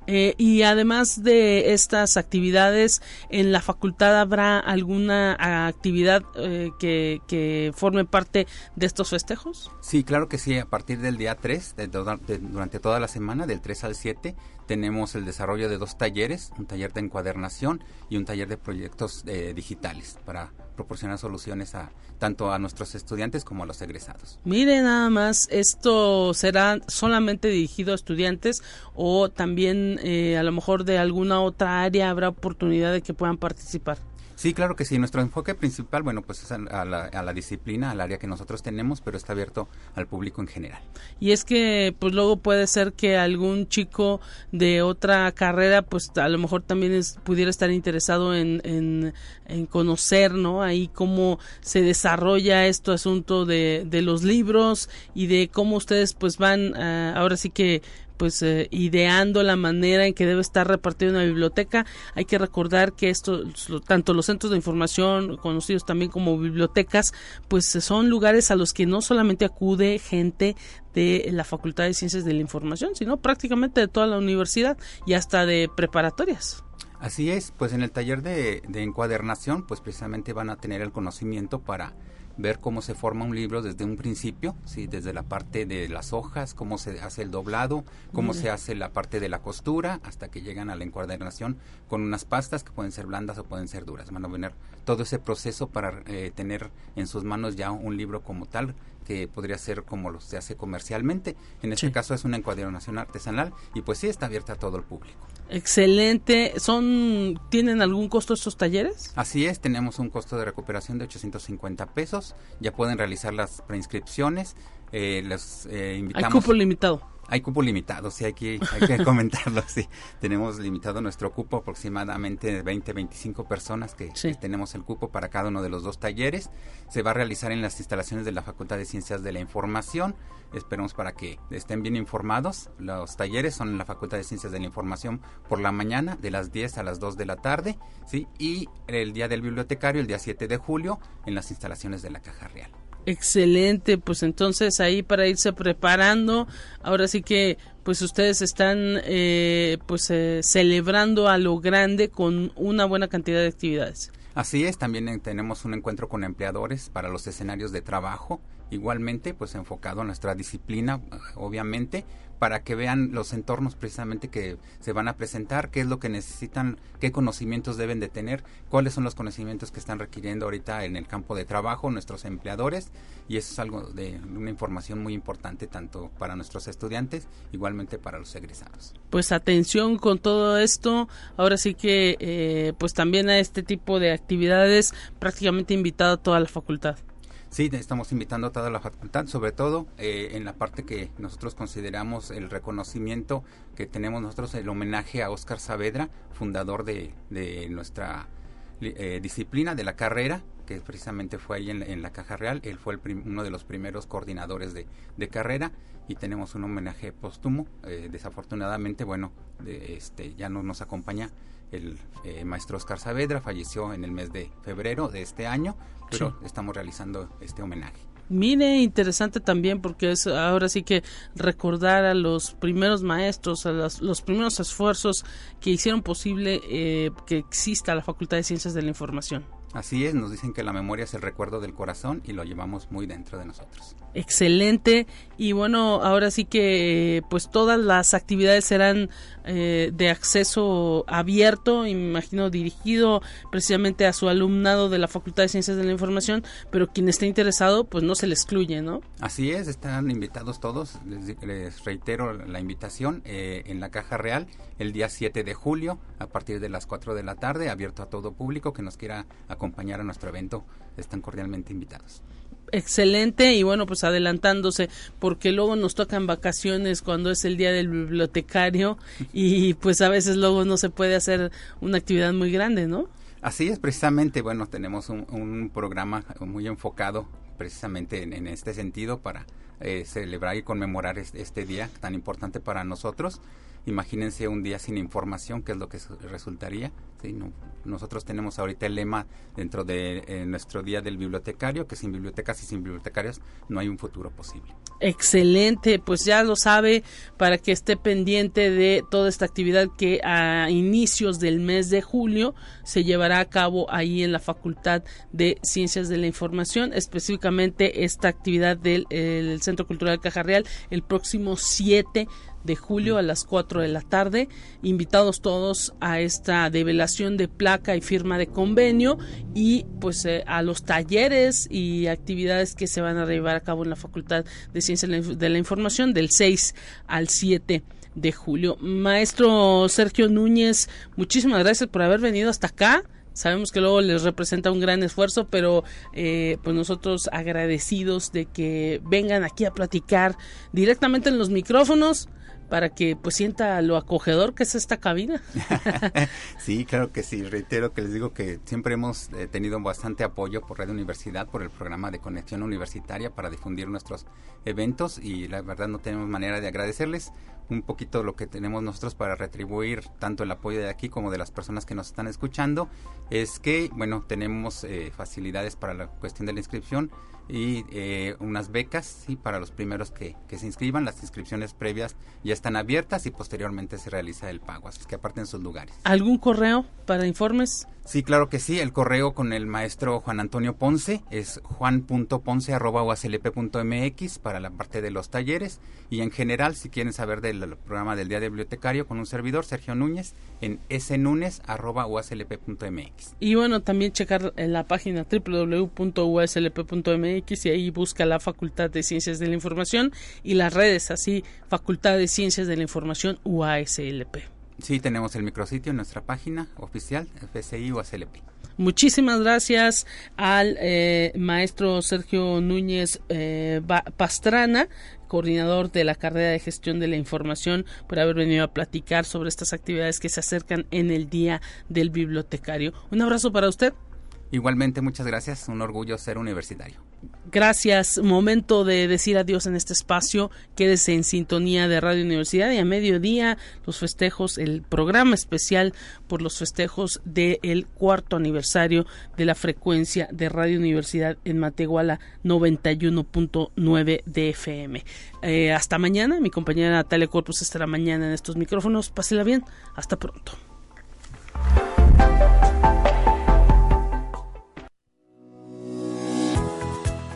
[0.06, 7.72] Eh, y además de estas actividades, ¿en la facultad habrá alguna actividad eh, que, que,
[7.74, 8.46] forme parte
[8.76, 9.70] de estos festejos?
[9.80, 10.58] Sí, claro que sí.
[10.58, 14.34] A partir del día 3, durante toda la semana, del 3 al 7,
[14.66, 19.22] tenemos el desarrollo de dos talleres, un taller de encuadernación y un taller de proyectos
[19.26, 24.38] eh, digitales para proporcionar soluciones a tanto a nuestros estudiantes como a los egresados.
[24.44, 28.62] Mire nada más, esto será solamente dirigido a estudiantes
[28.94, 33.36] o también eh, a lo mejor de alguna otra área habrá oportunidad de que puedan
[33.36, 33.98] participar.
[34.36, 34.98] Sí, claro que sí.
[34.98, 38.62] Nuestro enfoque principal, bueno, pues es a la, a la, disciplina, al área que nosotros
[38.62, 40.82] tenemos, pero está abierto al público en general.
[41.20, 44.20] Y es que, pues luego puede ser que algún chico
[44.52, 50.32] de otra carrera, pues a lo mejor también es, pudiera estar interesado en, en, conocer,
[50.32, 50.62] ¿no?
[50.62, 56.38] Ahí cómo se desarrolla este asunto de, de los libros y de cómo ustedes, pues
[56.38, 57.82] van, uh, ahora sí que
[58.16, 61.86] pues eh, ideando la manera en que debe estar repartida una biblioteca.
[62.14, 63.44] Hay que recordar que esto,
[63.86, 67.12] tanto los centros de información, conocidos también como bibliotecas,
[67.48, 70.56] pues son lugares a los que no solamente acude gente
[70.94, 75.14] de la Facultad de Ciencias de la Información, sino prácticamente de toda la universidad y
[75.14, 76.62] hasta de preparatorias.
[77.00, 80.92] Así es, pues en el taller de, de encuadernación, pues precisamente van a tener el
[80.92, 81.94] conocimiento para
[82.36, 84.86] ver cómo se forma un libro desde un principio, ¿sí?
[84.86, 88.90] desde la parte de las hojas, cómo se hace el doblado, cómo se hace la
[88.90, 91.56] parte de la costura, hasta que llegan a la encuadernación
[91.88, 94.10] con unas pastas que pueden ser blandas o pueden ser duras.
[94.10, 94.52] Van a venir
[94.84, 98.74] todo ese proceso para eh, tener en sus manos ya un libro como tal
[99.04, 101.36] que podría ser como lo se hace comercialmente.
[101.62, 104.82] En este caso es una encuadernación artesanal y pues sí está abierta a todo el
[104.82, 105.26] público.
[105.54, 106.54] Excelente.
[106.58, 109.12] ¿Son tienen algún costo estos talleres?
[109.14, 112.34] Así es, tenemos un costo de recuperación de 850 pesos.
[112.60, 114.56] Ya pueden realizar las preinscripciones.
[114.90, 116.34] Eh, los eh, invitamos.
[116.34, 117.13] Hay cupo limitado.
[117.28, 119.88] Hay cupo limitado, sí, hay que, hay que comentarlo, sí.
[120.20, 125.62] Tenemos limitado nuestro cupo, aproximadamente 20, 25 personas que, tenemos el cupo para cada uno
[125.62, 126.50] de los dos talleres.
[126.88, 130.14] Se va a realizar en las instalaciones de la Facultad de Ciencias de la Información.
[130.52, 132.70] Esperemos para que estén bien informados.
[132.78, 136.30] Los talleres son en la Facultad de Ciencias de la Información por la mañana, de
[136.30, 138.28] las 10 a las 2 de la tarde, ¿sí?
[138.38, 142.20] Y el día del bibliotecario, el día 7 de julio, en las instalaciones de la
[142.20, 142.70] Caja Real.
[143.06, 146.46] Excelente, pues entonces ahí para irse preparando,
[146.82, 152.86] ahora sí que pues ustedes están eh, pues eh, celebrando a lo grande con una
[152.86, 154.10] buena cantidad de actividades.
[154.34, 158.40] Así es, también tenemos un encuentro con empleadores para los escenarios de trabajo,
[158.70, 161.00] igualmente pues enfocado a nuestra disciplina,
[161.36, 162.04] obviamente,
[162.38, 166.08] para que vean los entornos precisamente que se van a presentar, qué es lo que
[166.08, 170.96] necesitan, qué conocimientos deben de tener, cuáles son los conocimientos que están requiriendo ahorita en
[170.96, 172.90] el campo de trabajo nuestros empleadores
[173.28, 178.18] y eso es algo de una información muy importante tanto para nuestros estudiantes, igualmente para
[178.18, 178.94] los egresados.
[179.10, 184.12] Pues atención con todo esto, ahora sí que eh, pues también a este tipo de
[184.12, 186.96] actividades prácticamente invitado a toda la facultad.
[187.54, 191.54] Sí, estamos invitando a toda la facultad, sobre todo eh, en la parte que nosotros
[191.54, 193.44] consideramos el reconocimiento
[193.76, 197.14] que tenemos nosotros, el homenaje a Óscar Saavedra, fundador de,
[197.70, 198.26] nuestra
[198.80, 202.60] eh, disciplina, de la carrera, que precisamente fue ahí en, la Caja Real.
[202.64, 205.70] Él fue uno de los primeros coordinadores de, carrera
[206.08, 207.68] y tenemos un homenaje póstumo.
[207.84, 209.30] Eh, desafortunadamente, bueno,
[209.64, 211.30] este, ya no nos acompaña
[211.76, 215.76] el eh, maestro Oscar Saavedra falleció en el mes de febrero de este año,
[216.10, 218.00] pero estamos realizando este homenaje.
[218.28, 221.02] Mire, interesante también porque es ahora sí que
[221.34, 225.24] recordar a los primeros maestros, a los, primeros esfuerzos
[225.60, 229.44] que hicieron posible eh, que exista la Facultad de Ciencias de la Información.
[229.74, 232.90] Así es, nos dicen que la memoria es el recuerdo del corazón y lo llevamos
[232.90, 233.94] muy dentro de nosotros.
[234.14, 235.06] Excelente.
[235.36, 239.10] Y bueno, ahora sí que pues todas las actividades serán
[239.44, 245.76] eh, de acceso abierto, imagino dirigido precisamente a su alumnado de la Facultad de Ciencias
[245.76, 249.00] de la Información, pero quien esté interesado pues no se le excluye, ¿no?
[249.20, 250.98] Así es, están invitados todos.
[251.04, 254.46] Les, reitero la invitación eh, en la Caja Real
[254.78, 258.06] el día 7 de julio a partir de las 4 de la tarde, abierto a
[258.06, 260.64] todo público que nos quiera acompañar a nuestro evento
[260.96, 262.22] están cordialmente invitados.
[262.74, 267.86] Excelente y bueno, pues adelantándose, porque luego nos tocan vacaciones cuando es el día del
[267.88, 268.98] bibliotecario
[269.32, 273.08] y pues a veces luego no se puede hacer una actividad muy grande, ¿no?
[273.42, 279.46] Así es, precisamente, bueno, tenemos un, programa muy enfocado precisamente en, este sentido para
[279.80, 283.40] eh, celebrar y conmemorar este, día tan importante para nosotros.
[283.86, 285.98] Imagínense un día sin información, ¿qué es lo que
[286.30, 286.92] resultaría?
[287.20, 287.36] ¿Sí?
[287.84, 289.26] nosotros tenemos ahorita el lema
[289.56, 293.88] dentro de eh, nuestro día del bibliotecario, que sin bibliotecas y sin bibliotecarios no hay
[293.88, 294.74] un futuro posible.
[295.00, 297.02] Excelente, pues ya lo sabe
[297.36, 302.54] para que esté pendiente de toda esta actividad que a inicios del mes de julio
[302.84, 308.28] se llevará a cabo ahí en la Facultad de Ciencias de la Información, específicamente esta
[308.28, 309.06] actividad del
[309.60, 312.28] Centro Cultural Caja Real el próximo 7
[312.64, 314.48] de julio a las 4 de la tarde.
[314.82, 319.18] Invitados todos a esta develación de placa y firma de convenio
[319.54, 323.84] y pues eh, a los talleres y actividades que se van a llevar a cabo
[323.84, 326.74] en la Facultad de Ciencias de la Información del 6
[327.06, 327.82] al 7
[328.14, 328.76] de julio.
[328.80, 333.04] Maestro Sergio Núñez, muchísimas gracias por haber venido hasta acá.
[333.32, 339.00] Sabemos que luego les representa un gran esfuerzo, pero eh, pues nosotros agradecidos de que
[339.04, 340.36] vengan aquí a platicar
[340.72, 342.28] directamente en los micrófonos
[342.68, 345.42] para que pues sienta lo acogedor que es esta cabina.
[346.58, 347.42] sí, claro que sí.
[347.42, 351.62] Reitero que les digo que siempre hemos eh, tenido bastante apoyo por Radio Universidad, por
[351.62, 354.26] el programa de conexión universitaria para difundir nuestros
[354.64, 357.32] eventos y la verdad no tenemos manera de agradecerles
[357.68, 361.38] un poquito lo que tenemos nosotros para retribuir tanto el apoyo de aquí como de
[361.38, 362.88] las personas que nos están escuchando
[363.30, 367.10] es que bueno tenemos eh, facilidades para la cuestión de la inscripción
[367.48, 369.36] y eh, unas becas ¿sí?
[369.36, 371.04] para los primeros que, que, se inscriban.
[371.04, 375.46] Las inscripciones previas ya están abiertas y posteriormente se realiza el pago, así que aparten
[375.46, 375.94] sus lugares.
[376.04, 377.86] ¿Algún correo para informes?
[378.04, 378.80] Sí, claro que sí.
[378.80, 385.30] El correo con el maestro Juan Antonio Ponce es juan.ponce.uaclp.mx para la parte de los
[385.30, 385.80] talleres.
[386.10, 389.64] Y en general, si quieren saber del programa del Día de Bibliotecario con un servidor,
[389.64, 393.36] Sergio Núñez, en snunes.uaclp.mx.
[393.40, 396.06] Y bueno, también checar en la página www.uslp.mx
[397.66, 402.18] y ahí busca la Facultad de Ciencias de la Información y las redes, así, Facultad
[402.18, 404.52] de Ciencias de la Información UASLP.
[404.78, 408.54] Sí, tenemos el micrositio en nuestra página oficial, FCI o ACLP.
[408.76, 410.04] Muchísimas gracias
[410.36, 413.80] al eh, maestro Sergio Núñez eh,
[414.16, 414.88] Pastrana,
[415.28, 419.48] coordinador de la carrera de gestión de la información, por haber venido a platicar sobre
[419.48, 422.92] estas actividades que se acercan en el Día del Bibliotecario.
[423.12, 423.94] Un abrazo para usted.
[424.50, 425.68] Igualmente, muchas gracias.
[425.68, 427.03] Un orgullo ser universitario.
[427.50, 428.18] Gracias.
[428.18, 430.50] Momento de decir adiós en este espacio.
[430.74, 435.94] Quédese en sintonía de Radio Universidad y a mediodía los festejos, el programa especial
[436.26, 439.06] por los festejos del cuarto aniversario
[439.36, 445.04] de la frecuencia de Radio Universidad en Matehuala 91.9 de FM.
[445.42, 446.40] Eh, hasta mañana.
[446.40, 449.10] Mi compañera Natalia Corpus estará mañana en estos micrófonos.
[449.10, 449.64] Pásela bien.
[449.94, 450.52] Hasta pronto.